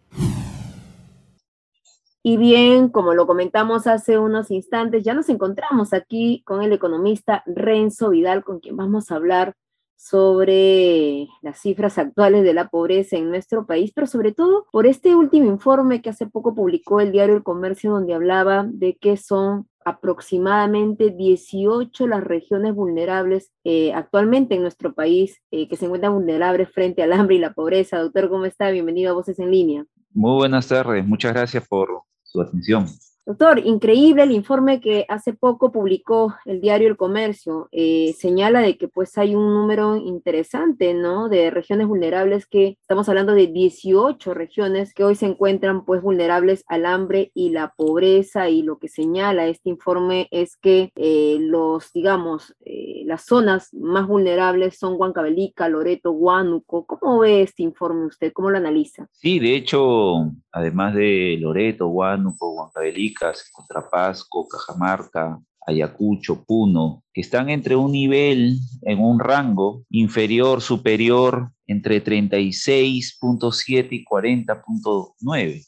Y 2.22 2.36
bien, 2.36 2.90
como 2.90 3.14
lo 3.14 3.26
comentamos 3.26 3.86
hace 3.86 4.18
unos 4.18 4.50
instantes, 4.50 5.02
ya 5.02 5.14
nos 5.14 5.30
encontramos 5.30 5.94
aquí 5.94 6.42
con 6.44 6.62
el 6.62 6.74
economista 6.74 7.42
Renzo 7.46 8.10
Vidal, 8.10 8.44
con 8.44 8.60
quien 8.60 8.76
vamos 8.76 9.10
a 9.10 9.16
hablar 9.16 9.54
sobre 10.00 11.28
las 11.42 11.60
cifras 11.60 11.98
actuales 11.98 12.42
de 12.42 12.54
la 12.54 12.68
pobreza 12.68 13.16
en 13.16 13.28
nuestro 13.28 13.66
país, 13.66 13.92
pero 13.94 14.06
sobre 14.06 14.32
todo 14.32 14.66
por 14.72 14.86
este 14.86 15.14
último 15.14 15.46
informe 15.46 16.00
que 16.00 16.08
hace 16.08 16.26
poco 16.26 16.54
publicó 16.54 17.00
el 17.00 17.12
diario 17.12 17.36
El 17.36 17.42
Comercio, 17.42 17.90
donde 17.90 18.14
hablaba 18.14 18.66
de 18.66 18.96
que 18.96 19.18
son 19.18 19.68
aproximadamente 19.84 21.10
18 21.10 22.06
las 22.06 22.24
regiones 22.24 22.74
vulnerables 22.74 23.50
eh, 23.64 23.92
actualmente 23.92 24.54
en 24.54 24.62
nuestro 24.62 24.94
país 24.94 25.42
eh, 25.50 25.68
que 25.68 25.76
se 25.76 25.84
encuentran 25.84 26.14
vulnerables 26.14 26.70
frente 26.70 27.02
al 27.02 27.12
hambre 27.12 27.36
y 27.36 27.38
la 27.38 27.52
pobreza. 27.52 27.98
Doctor, 27.98 28.30
¿cómo 28.30 28.46
está? 28.46 28.70
Bienvenido 28.70 29.10
a 29.10 29.14
Voces 29.14 29.38
en 29.38 29.50
Línea. 29.50 29.84
Muy 30.12 30.34
buenas 30.34 30.66
tardes, 30.66 31.06
muchas 31.06 31.34
gracias 31.34 31.68
por 31.68 31.88
su 32.22 32.40
atención. 32.40 32.86
Doctor, 33.30 33.60
increíble 33.64 34.24
el 34.24 34.32
informe 34.32 34.80
que 34.80 35.06
hace 35.08 35.32
poco 35.32 35.70
publicó 35.70 36.34
el 36.46 36.60
diario 36.60 36.88
El 36.88 36.96
Comercio. 36.96 37.68
Eh, 37.70 38.12
señala 38.18 38.60
de 38.60 38.76
que 38.76 38.88
pues 38.88 39.16
hay 39.18 39.36
un 39.36 39.54
número 39.54 39.94
interesante, 39.94 40.94
¿no? 40.94 41.28
De 41.28 41.48
regiones 41.52 41.86
vulnerables 41.86 42.48
que 42.48 42.76
estamos 42.80 43.08
hablando 43.08 43.34
de 43.34 43.46
18 43.46 44.34
regiones 44.34 44.92
que 44.92 45.04
hoy 45.04 45.14
se 45.14 45.26
encuentran 45.26 45.84
pues 45.84 46.02
vulnerables 46.02 46.64
al 46.66 46.84
hambre 46.86 47.30
y 47.32 47.50
la 47.50 47.72
pobreza 47.76 48.48
y 48.48 48.62
lo 48.62 48.78
que 48.80 48.88
señala 48.88 49.46
este 49.46 49.70
informe 49.70 50.26
es 50.32 50.56
que 50.56 50.90
eh, 50.96 51.36
los, 51.38 51.92
digamos, 51.92 52.56
eh, 52.64 53.04
las 53.04 53.26
zonas 53.26 53.72
más 53.72 54.08
vulnerables 54.08 54.76
son 54.76 54.96
Huancavelica, 54.98 55.68
Loreto, 55.68 56.10
Huánuco. 56.10 56.84
¿Cómo 56.84 57.20
ve 57.20 57.42
este 57.42 57.62
informe 57.62 58.06
usted? 58.06 58.32
¿Cómo 58.32 58.50
lo 58.50 58.56
analiza? 58.56 59.06
Sí, 59.12 59.38
de 59.38 59.54
hecho, 59.54 60.32
además 60.50 60.96
de 60.96 61.36
Loreto, 61.38 61.86
Huánuco, 61.86 62.56
Huancavelica, 63.20 63.50
Contrapasco, 63.52 64.48
Cajamarca, 64.48 65.40
Ayacucho, 65.66 66.44
Puno, 66.44 67.04
que 67.12 67.20
están 67.20 67.50
entre 67.50 67.76
un 67.76 67.92
nivel, 67.92 68.58
en 68.82 69.00
un 69.00 69.20
rango 69.20 69.84
inferior, 69.90 70.62
superior, 70.62 71.52
entre 71.66 72.02
36.7 72.02 73.88
y 73.90 74.04
40.9 74.04 75.66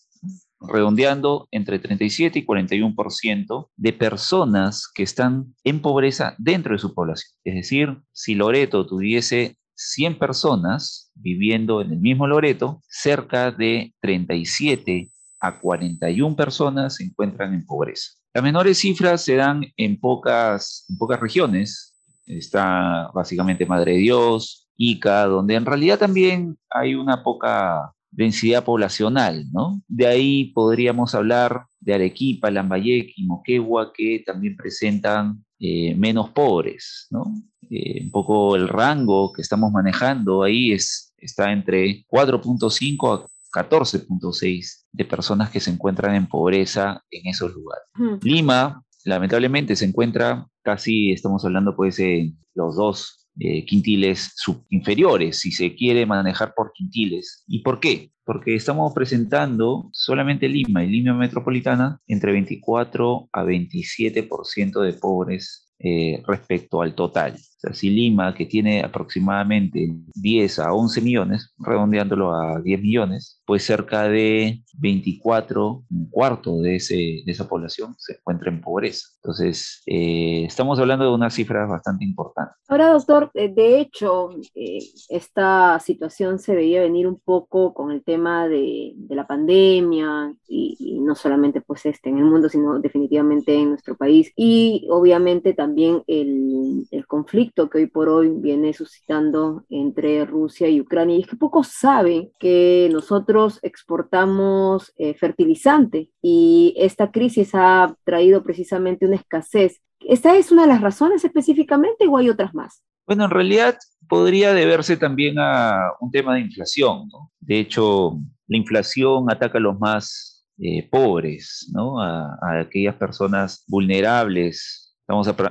redondeando 0.65 1.49
entre 1.51 1.81
37 1.81 2.39
y 2.39 2.47
41% 2.47 3.71
de 3.77 3.93
personas 3.93 4.89
que 4.95 5.03
están 5.03 5.57
en 5.65 5.83
pobreza 5.83 6.37
dentro 6.39 6.73
de 6.73 6.79
su 6.79 6.95
población. 6.95 7.33
Es 7.43 7.55
decir, 7.57 7.99
si 8.13 8.37
Loreto 8.37 8.87
tuviese 8.87 9.57
100 9.75 10.21
personas 10.21 11.11
viviendo 11.17 11.81
en 11.81 11.91
el 11.91 11.99
mismo 11.99 12.29
Loreto, 12.29 12.81
cerca 12.89 13.51
de 13.51 13.93
37 14.01 15.11
a 15.43 15.59
41 15.59 16.37
personas 16.37 16.97
se 16.97 17.05
encuentran 17.05 17.53
en 17.53 17.67
pobreza. 17.67 18.13
Las 18.33 18.45
menores 18.45 18.79
cifras 18.79 19.23
se 19.23 19.35
dan 19.35 19.65
en 19.77 19.99
pocas, 19.99 20.87
en 20.89 20.97
pocas 20.97 21.21
regiones. 21.21 21.95
Está 22.25 23.11
básicamente 23.13 23.67
Madre 23.67 23.93
de 23.93 23.99
Dios, 23.99 24.71
Ica, 24.77 25.27
donde 25.27 25.57
en 25.57 25.67
realidad 25.67 25.99
también 25.99 26.57
hay 26.71 26.95
una 26.95 27.25
poca 27.25 27.93
densidad 28.13 28.65
poblacional, 28.65 29.47
¿no? 29.53 29.83
De 29.89 30.07
ahí 30.07 30.53
podríamos 30.53 31.15
hablar 31.15 31.65
de 31.81 31.95
Arequipa, 31.95 32.51
Lambayeque 32.51 33.15
y 33.17 33.27
Moquegua, 33.27 33.93
que 33.93 34.23
también 34.25 34.57
presentan 34.57 35.45
eh, 35.59 35.95
menos 35.97 36.31
pobres, 36.31 37.09
¿no? 37.11 37.35
Eh, 37.69 38.03
un 38.05 38.11
poco 38.11 38.55
el 38.55 38.69
rango 38.69 39.33
que 39.33 39.43
estamos 39.43 39.73
manejando 39.73 40.43
ahí 40.43 40.73
es, 40.73 41.13
está 41.17 41.53
entre 41.53 42.05
4.5 42.07 43.25
a 43.25 43.27
14.6 43.53 44.87
de 44.93 45.05
personas 45.05 45.51
que 45.51 45.61
se 45.61 45.71
encuentran 45.71 46.15
en 46.15 46.27
pobreza 46.27 47.03
en 47.11 47.27
esos 47.27 47.53
lugares. 47.53 47.85
Lima, 48.23 48.83
lamentablemente, 49.05 49.77
se 49.77 49.85
encuentra 49.85 50.47
casi, 50.63 51.13
estamos 51.13 51.45
hablando 51.45 51.77
pues 51.77 51.97
de 51.97 52.33
los 52.55 52.77
dos 52.77 53.29
eh, 53.39 53.65
quintiles 53.65 54.35
inferiores, 54.69 55.39
si 55.39 55.53
se 55.53 55.75
quiere 55.75 56.05
manejar 56.07 56.53
por 56.55 56.73
quintiles. 56.73 57.45
¿Y 57.47 57.63
por 57.63 57.81
qué? 57.81 58.11
Porque 58.25 58.55
estamos 58.55 58.93
presentando 58.93 59.89
solamente 59.93 60.49
Lima 60.49 60.85
y 60.85 60.89
Lima 60.89 61.15
Metropolitana 61.15 62.01
entre 62.07 62.33
24 62.33 63.29
a 63.33 63.43
27% 63.43 64.81
de 64.81 64.93
pobres 64.93 65.72
eh, 65.85 66.23
respecto 66.29 66.81
al 66.81 66.95
total. 66.95 67.35
O 67.35 67.61
sea, 67.61 67.75
si 67.75 67.91
Lima, 67.91 68.35
que 68.35 68.47
tiene 68.47 68.83
aproximadamente 68.83 69.93
10 70.15 70.59
a 70.61 70.73
11 70.73 71.01
millones, 71.01 71.53
redondeándolo 71.59 72.33
a 72.33 72.61
10 72.61 72.81
millones, 72.81 73.43
pues 73.45 73.65
cerca 73.65 74.09
de 74.09 74.63
24, 74.79 75.85
un 75.91 76.11
cuarto 76.11 76.61
de, 76.61 76.77
ese, 76.77 76.95
de 76.95 77.33
esa 77.33 77.49
población 77.49 77.97
se 77.99 78.15
encuentra 78.15 78.51
en 78.51 78.61
pobreza. 78.61 79.09
Entonces, 79.17 79.83
eh, 79.87 80.45
estamos 80.47 80.79
hablando 80.79 81.05
de 81.05 81.15
una 81.15 81.31
cifra 81.31 81.67
bastante 81.67 82.05
importante. 82.05 82.55
Ahora, 82.69 82.93
doctor, 82.93 83.31
eh, 83.35 83.53
de 83.53 83.81
hecho, 83.81 84.31
esta 85.09 85.81
situación 85.81 86.39
se 86.39 86.55
veía 86.55 86.83
venir 86.83 87.09
un 87.09 87.19
poco 87.19 87.75
con 87.75 87.91
el 87.91 88.05
tema 88.05 88.49
de, 88.49 88.93
de 88.95 89.15
la 89.15 89.27
pandemia 89.27 90.33
y, 90.47 90.77
y, 90.79 91.01
no 91.01 91.17
solamente 91.17 91.61
pues 91.61 91.85
este 91.87 92.11
en 92.11 92.19
el 92.19 92.25
mundo, 92.25 92.49
sino 92.49 92.79
definitivamente 92.79 93.55
en 93.55 93.71
nuestro 93.71 93.97
país 93.97 94.33
y 94.37 94.87
obviamente 94.89 95.55
también 95.55 95.72
también 95.73 96.03
el, 96.07 96.87
el, 96.91 97.07
conflicto 97.07 97.71
que 97.71 97.79
hoy 97.79 97.87
por 97.87 98.11
hoy 98.11 98.29
viene 98.29 98.75
suscitando 98.75 99.65
entre 99.71 100.27
Rusia 100.27 100.69
y 100.69 100.83
Ucrania. 100.83 101.17
Y 101.17 101.23
es 101.23 101.27
que 101.27 101.37
pocos 101.37 101.69
saben 101.69 102.31
que 102.39 102.91
nosotros 102.93 103.59
exportamos 103.63 104.93
eh, 104.99 105.15
fertilizante 105.15 106.11
y 106.21 106.75
esta 106.77 107.11
crisis 107.11 107.53
ha 107.55 107.97
traído 108.05 108.43
precisamente 108.43 109.07
una 109.07 109.17
escasez. 109.17 109.81
¿Esta 110.01 110.37
es 110.37 110.53
una 110.53 110.63
de 110.63 110.69
las 110.69 110.83
razones 110.83 111.25
específicamente 111.25 112.07
o 112.07 112.19
hay 112.19 112.29
otras 112.29 112.55
más? 112.55 112.83
Bueno, 113.07 113.25
en 113.25 113.31
realidad 113.31 113.79
podría 114.07 114.53
deberse 114.53 114.99
también 114.99 115.39
a 115.39 115.93
un 116.01 116.11
tema 116.11 116.35
de 116.35 116.41
inflación. 116.41 117.09
¿no? 117.11 117.31
De 117.41 117.61
hecho, 117.61 118.19
la 118.47 118.59
inflación 118.59 119.31
ataca 119.31 119.57
a 119.57 119.63
los 119.63 119.81
más 119.81 120.45
eh, 120.59 120.87
pobres, 120.91 121.71
¿no? 121.73 121.99
a, 121.99 122.37
a 122.43 122.61
aquellas 122.61 122.97
personas 122.97 123.65
vulnerables 123.69 124.82
Estamos 125.13 125.47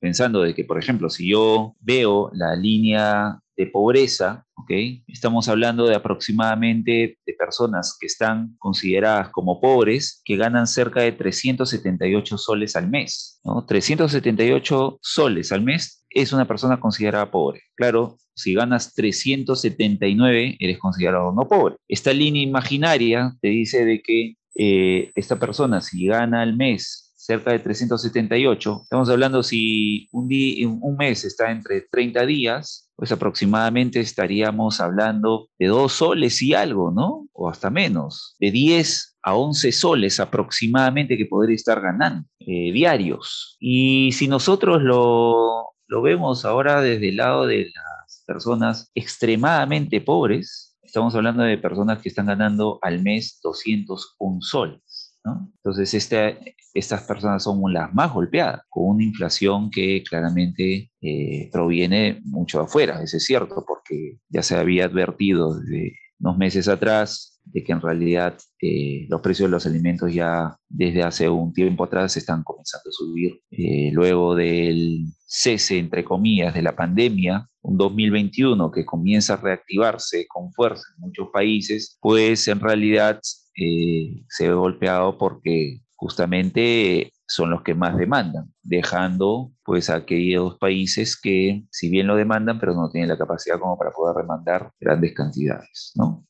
pensando 0.00 0.42
de 0.42 0.54
que, 0.54 0.64
por 0.64 0.78
ejemplo, 0.78 1.08
si 1.08 1.30
yo 1.30 1.74
veo 1.80 2.30
la 2.34 2.54
línea 2.54 3.40
de 3.56 3.66
pobreza, 3.66 4.44
¿okay? 4.54 5.02
estamos 5.06 5.48
hablando 5.48 5.86
de 5.86 5.94
aproximadamente 5.94 7.16
de 7.24 7.32
personas 7.32 7.96
que 7.98 8.06
están 8.06 8.54
consideradas 8.58 9.30
como 9.30 9.62
pobres, 9.62 10.20
que 10.26 10.36
ganan 10.36 10.66
cerca 10.66 11.00
de 11.00 11.12
378 11.12 12.36
soles 12.36 12.76
al 12.76 12.90
mes. 12.90 13.40
¿no? 13.44 13.64
378 13.64 14.98
soles 15.00 15.52
al 15.52 15.62
mes 15.62 16.04
es 16.10 16.34
una 16.34 16.46
persona 16.46 16.78
considerada 16.78 17.30
pobre. 17.30 17.62
Claro, 17.74 18.18
si 18.34 18.52
ganas 18.52 18.92
379, 18.92 20.56
eres 20.60 20.78
considerado 20.78 21.32
no 21.32 21.48
pobre. 21.48 21.76
Esta 21.88 22.12
línea 22.12 22.42
imaginaria 22.42 23.32
te 23.40 23.48
dice 23.48 23.86
de 23.86 24.02
que 24.02 24.34
eh, 24.54 25.10
esta 25.14 25.38
persona, 25.38 25.80
si 25.80 26.06
gana 26.06 26.42
al 26.42 26.54
mes 26.54 27.01
cerca 27.22 27.52
de 27.52 27.60
378. 27.60 28.80
Estamos 28.82 29.08
hablando 29.08 29.44
si 29.44 30.08
un, 30.10 30.26
día, 30.26 30.68
un 30.68 30.96
mes 30.96 31.24
está 31.24 31.52
entre 31.52 31.82
30 31.82 32.26
días, 32.26 32.90
pues 32.96 33.12
aproximadamente 33.12 34.00
estaríamos 34.00 34.80
hablando 34.80 35.48
de 35.56 35.68
dos 35.68 35.92
soles 35.92 36.42
y 36.42 36.54
algo, 36.54 36.90
¿no? 36.90 37.28
O 37.32 37.48
hasta 37.48 37.70
menos, 37.70 38.34
de 38.40 38.50
10 38.50 39.18
a 39.22 39.36
11 39.36 39.70
soles 39.70 40.18
aproximadamente 40.18 41.16
que 41.16 41.26
podría 41.26 41.54
estar 41.54 41.80
ganando 41.80 42.26
eh, 42.40 42.72
diarios. 42.72 43.56
Y 43.60 44.10
si 44.12 44.26
nosotros 44.26 44.82
lo, 44.82 45.74
lo 45.86 46.02
vemos 46.02 46.44
ahora 46.44 46.82
desde 46.82 47.10
el 47.10 47.18
lado 47.18 47.46
de 47.46 47.70
las 47.72 48.24
personas 48.26 48.90
extremadamente 48.96 50.00
pobres, 50.00 50.76
estamos 50.82 51.14
hablando 51.14 51.44
de 51.44 51.56
personas 51.56 52.02
que 52.02 52.08
están 52.08 52.26
ganando 52.26 52.80
al 52.82 53.00
mes 53.00 53.38
201 53.44 54.42
soles. 54.42 55.01
Entonces, 55.24 55.94
este, 55.94 56.56
estas 56.74 57.02
personas 57.02 57.42
son 57.44 57.60
las 57.72 57.92
más 57.94 58.12
golpeadas, 58.12 58.62
con 58.68 58.86
una 58.96 59.04
inflación 59.04 59.70
que 59.70 60.02
claramente 60.02 60.90
eh, 61.00 61.48
proviene 61.52 62.20
mucho 62.24 62.58
de 62.58 62.64
afuera, 62.64 63.02
eso 63.02 63.16
es 63.16 63.24
cierto, 63.24 63.64
porque 63.66 64.18
ya 64.28 64.42
se 64.42 64.56
había 64.56 64.86
advertido 64.86 65.54
desde 65.54 65.96
unos 66.18 66.38
meses 66.38 66.68
atrás 66.68 67.31
de 67.44 67.64
que 67.64 67.72
en 67.72 67.80
realidad 67.80 68.38
eh, 68.60 69.06
los 69.08 69.20
precios 69.20 69.48
de 69.48 69.52
los 69.52 69.66
alimentos 69.66 70.12
ya 70.12 70.56
desde 70.68 71.02
hace 71.02 71.28
un 71.28 71.52
tiempo 71.52 71.84
atrás 71.84 72.16
están 72.16 72.42
comenzando 72.42 72.88
a 72.88 72.92
subir. 72.92 73.40
Eh, 73.50 73.90
luego 73.92 74.34
del 74.34 75.04
cese, 75.26 75.78
entre 75.78 76.04
comillas, 76.04 76.54
de 76.54 76.62
la 76.62 76.76
pandemia, 76.76 77.48
un 77.62 77.76
2021 77.76 78.70
que 78.70 78.84
comienza 78.84 79.34
a 79.34 79.38
reactivarse 79.38 80.26
con 80.28 80.52
fuerza 80.52 80.84
en 80.96 81.02
muchos 81.02 81.28
países, 81.32 81.98
pues 82.00 82.48
en 82.48 82.60
realidad 82.60 83.20
eh, 83.56 84.24
se 84.28 84.48
ve 84.48 84.54
golpeado 84.54 85.18
porque 85.18 85.80
justamente 85.96 87.12
son 87.32 87.50
los 87.50 87.62
que 87.62 87.74
más 87.74 87.96
demandan, 87.96 88.52
dejando 88.62 89.52
pues 89.64 89.88
a 89.88 89.96
aquellos 89.96 90.58
países 90.58 91.18
que 91.18 91.64
si 91.70 91.88
bien 91.88 92.06
lo 92.06 92.16
demandan, 92.16 92.58
pero 92.58 92.74
no 92.74 92.90
tienen 92.90 93.08
la 93.08 93.16
capacidad 93.16 93.58
como 93.58 93.78
para 93.78 93.90
poder 93.90 94.16
demandar 94.16 94.70
grandes 94.78 95.14
cantidades, 95.14 95.92
¿no? 95.94 96.26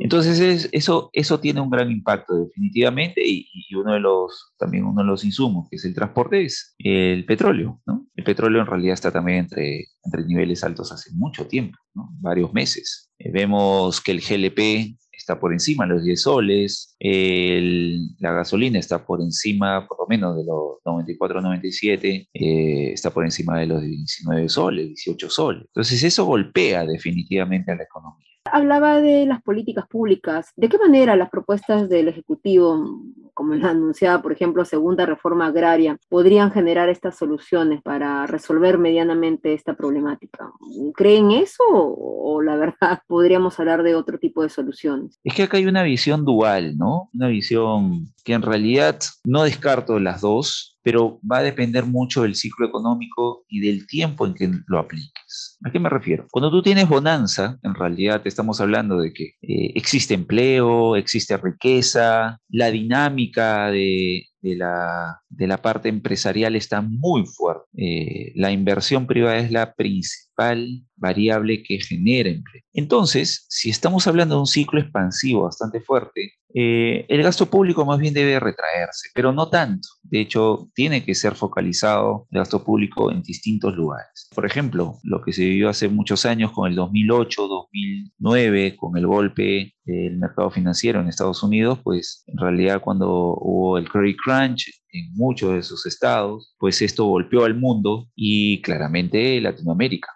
Entonces 0.00 0.68
eso, 0.72 1.08
eso 1.12 1.40
tiene 1.40 1.60
un 1.60 1.70
gran 1.70 1.90
impacto 1.90 2.34
definitivamente 2.34 3.22
y, 3.24 3.48
uno 3.74 3.94
de 3.94 4.00
los, 4.00 4.52
también 4.58 4.84
uno 4.84 5.00
de 5.00 5.08
los 5.08 5.24
insumos 5.24 5.66
que 5.70 5.76
es 5.76 5.84
el 5.86 5.94
transporte 5.94 6.44
es 6.44 6.74
el 6.78 7.24
petróleo, 7.24 7.80
¿no? 7.86 8.06
El 8.14 8.24
petróleo 8.24 8.60
en 8.60 8.66
realidad 8.66 8.94
está 8.94 9.10
también 9.10 9.38
entre, 9.38 9.86
entre 10.04 10.24
niveles 10.26 10.62
altos 10.62 10.92
hace 10.92 11.10
mucho 11.14 11.46
tiempo, 11.46 11.78
¿no? 11.94 12.10
Varios 12.20 12.52
meses. 12.52 13.10
Eh, 13.18 13.30
vemos 13.32 14.00
que 14.02 14.12
el 14.12 14.20
GLP 14.20 14.98
está 15.12 15.38
por 15.38 15.52
encima 15.52 15.86
de 15.86 15.94
los 15.94 16.04
10 16.04 16.20
soles, 16.20 16.96
la 16.98 18.32
gasolina 18.32 18.78
está 18.78 19.04
por 19.04 19.20
encima, 19.20 19.86
por 19.86 20.00
lo 20.00 20.06
menos 20.06 20.36
de 20.36 20.44
los 20.44 20.78
94, 20.84 21.40
97, 21.40 22.28
eh, 22.32 22.92
está 22.92 23.10
por 23.10 23.24
encima 23.24 23.58
de 23.60 23.66
los 23.66 23.82
19 23.82 24.48
soles, 24.48 24.86
18 24.88 25.30
soles. 25.30 25.64
Entonces 25.66 26.02
eso 26.02 26.24
golpea 26.24 26.84
definitivamente 26.84 27.72
a 27.72 27.76
la 27.76 27.84
economía. 27.84 28.31
Hablaba 28.44 29.00
de 29.00 29.24
las 29.26 29.42
políticas 29.42 29.86
públicas. 29.86 30.52
¿De 30.56 30.68
qué 30.68 30.78
manera 30.78 31.16
las 31.16 31.30
propuestas 31.30 31.88
del 31.88 32.08
Ejecutivo, 32.08 33.00
como 33.34 33.54
la 33.54 33.70
anunciada, 33.70 34.20
por 34.20 34.32
ejemplo, 34.32 34.64
segunda 34.64 35.06
reforma 35.06 35.46
agraria, 35.46 35.96
podrían 36.08 36.50
generar 36.50 36.88
estas 36.88 37.16
soluciones 37.16 37.80
para 37.82 38.26
resolver 38.26 38.78
medianamente 38.78 39.54
esta 39.54 39.74
problemática? 39.74 40.50
¿Creen 40.94 41.30
eso 41.30 41.62
o, 41.68 42.42
la 42.42 42.56
verdad 42.56 43.00
podríamos 43.06 43.58
hablar 43.60 43.82
de 43.82 43.94
otro 43.94 44.18
tipo 44.18 44.42
de 44.42 44.48
soluciones? 44.48 45.18
Es 45.22 45.34
que 45.34 45.44
acá 45.44 45.56
hay 45.56 45.66
una 45.66 45.82
visión 45.82 46.24
dual, 46.24 46.76
¿no? 46.76 47.10
Una 47.14 47.28
visión 47.28 48.12
que 48.24 48.32
en 48.32 48.42
realidad 48.42 48.98
no 49.24 49.44
descarto 49.44 49.98
las 49.98 50.20
dos, 50.20 50.71
pero 50.82 51.20
va 51.30 51.38
a 51.38 51.42
depender 51.42 51.86
mucho 51.86 52.22
del 52.22 52.34
ciclo 52.34 52.66
económico 52.66 53.44
y 53.48 53.60
del 53.60 53.86
tiempo 53.86 54.26
en 54.26 54.34
que 54.34 54.50
lo 54.66 54.78
apliques. 54.78 55.58
¿A 55.64 55.70
qué 55.70 55.78
me 55.78 55.88
refiero? 55.88 56.26
Cuando 56.30 56.50
tú 56.50 56.62
tienes 56.62 56.88
bonanza, 56.88 57.58
en 57.62 57.74
realidad 57.74 58.22
estamos 58.24 58.60
hablando 58.60 58.98
de 58.98 59.12
que 59.12 59.24
eh, 59.42 59.72
existe 59.74 60.14
empleo, 60.14 60.96
existe 60.96 61.36
riqueza, 61.36 62.40
la 62.48 62.70
dinámica 62.70 63.70
de, 63.70 64.26
la, 64.42 65.20
de 65.28 65.46
la 65.46 65.62
parte 65.62 65.88
empresarial 65.88 66.56
está 66.56 66.80
muy 66.80 67.24
fuerte. 67.26 67.64
Eh, 67.76 68.32
la 68.34 68.50
inversión 68.50 69.06
privada 69.06 69.38
es 69.38 69.50
la 69.50 69.74
principal 69.74 70.82
variable 70.96 71.62
que 71.62 71.80
genera 71.80 72.28
empleo. 72.28 72.62
Entonces, 72.72 73.46
si 73.48 73.70
estamos 73.70 74.06
hablando 74.06 74.34
de 74.34 74.40
un 74.40 74.46
ciclo 74.46 74.80
expansivo 74.80 75.42
bastante 75.42 75.80
fuerte, 75.80 76.32
eh, 76.54 77.06
el 77.08 77.22
gasto 77.22 77.46
público 77.46 77.84
más 77.84 77.98
bien 77.98 78.12
debe 78.12 78.38
retraerse, 78.38 79.08
pero 79.14 79.32
no 79.32 79.48
tanto. 79.48 79.88
De 80.02 80.20
hecho, 80.20 80.68
tiene 80.74 81.04
que 81.04 81.14
ser 81.14 81.34
focalizado 81.34 82.26
el 82.30 82.40
gasto 82.40 82.62
público 82.62 83.10
en 83.10 83.22
distintos 83.22 83.74
lugares. 83.74 84.28
Por 84.34 84.44
ejemplo, 84.44 84.98
lo 85.02 85.22
que 85.22 85.32
se 85.32 85.42
vivió 85.42 85.68
hace 85.68 85.88
muchos 85.88 86.26
años 86.26 86.52
con 86.52 86.68
el 86.68 86.76
2008, 86.76 87.48
2009, 87.48 88.76
con 88.76 88.96
el 88.96 89.06
golpe 89.06 89.74
del 89.84 90.18
mercado 90.18 90.50
financiero 90.50 91.00
en 91.00 91.08
Estados 91.08 91.42
Unidos, 91.42 91.80
pues 91.82 92.24
en 92.26 92.38
realidad 92.38 92.80
cuando 92.80 93.08
hubo 93.40 93.78
el 93.78 93.88
credit 93.88 94.16
crunch 94.24 94.82
en 94.90 95.12
muchos 95.14 95.54
de 95.54 95.62
sus 95.62 95.86
estados, 95.86 96.54
pues 96.58 96.80
esto 96.82 97.04
golpeó 97.04 97.44
al 97.44 97.54
mundo 97.54 98.08
y 98.14 98.62
claramente 98.62 99.40
Latinoamérica. 99.40 100.08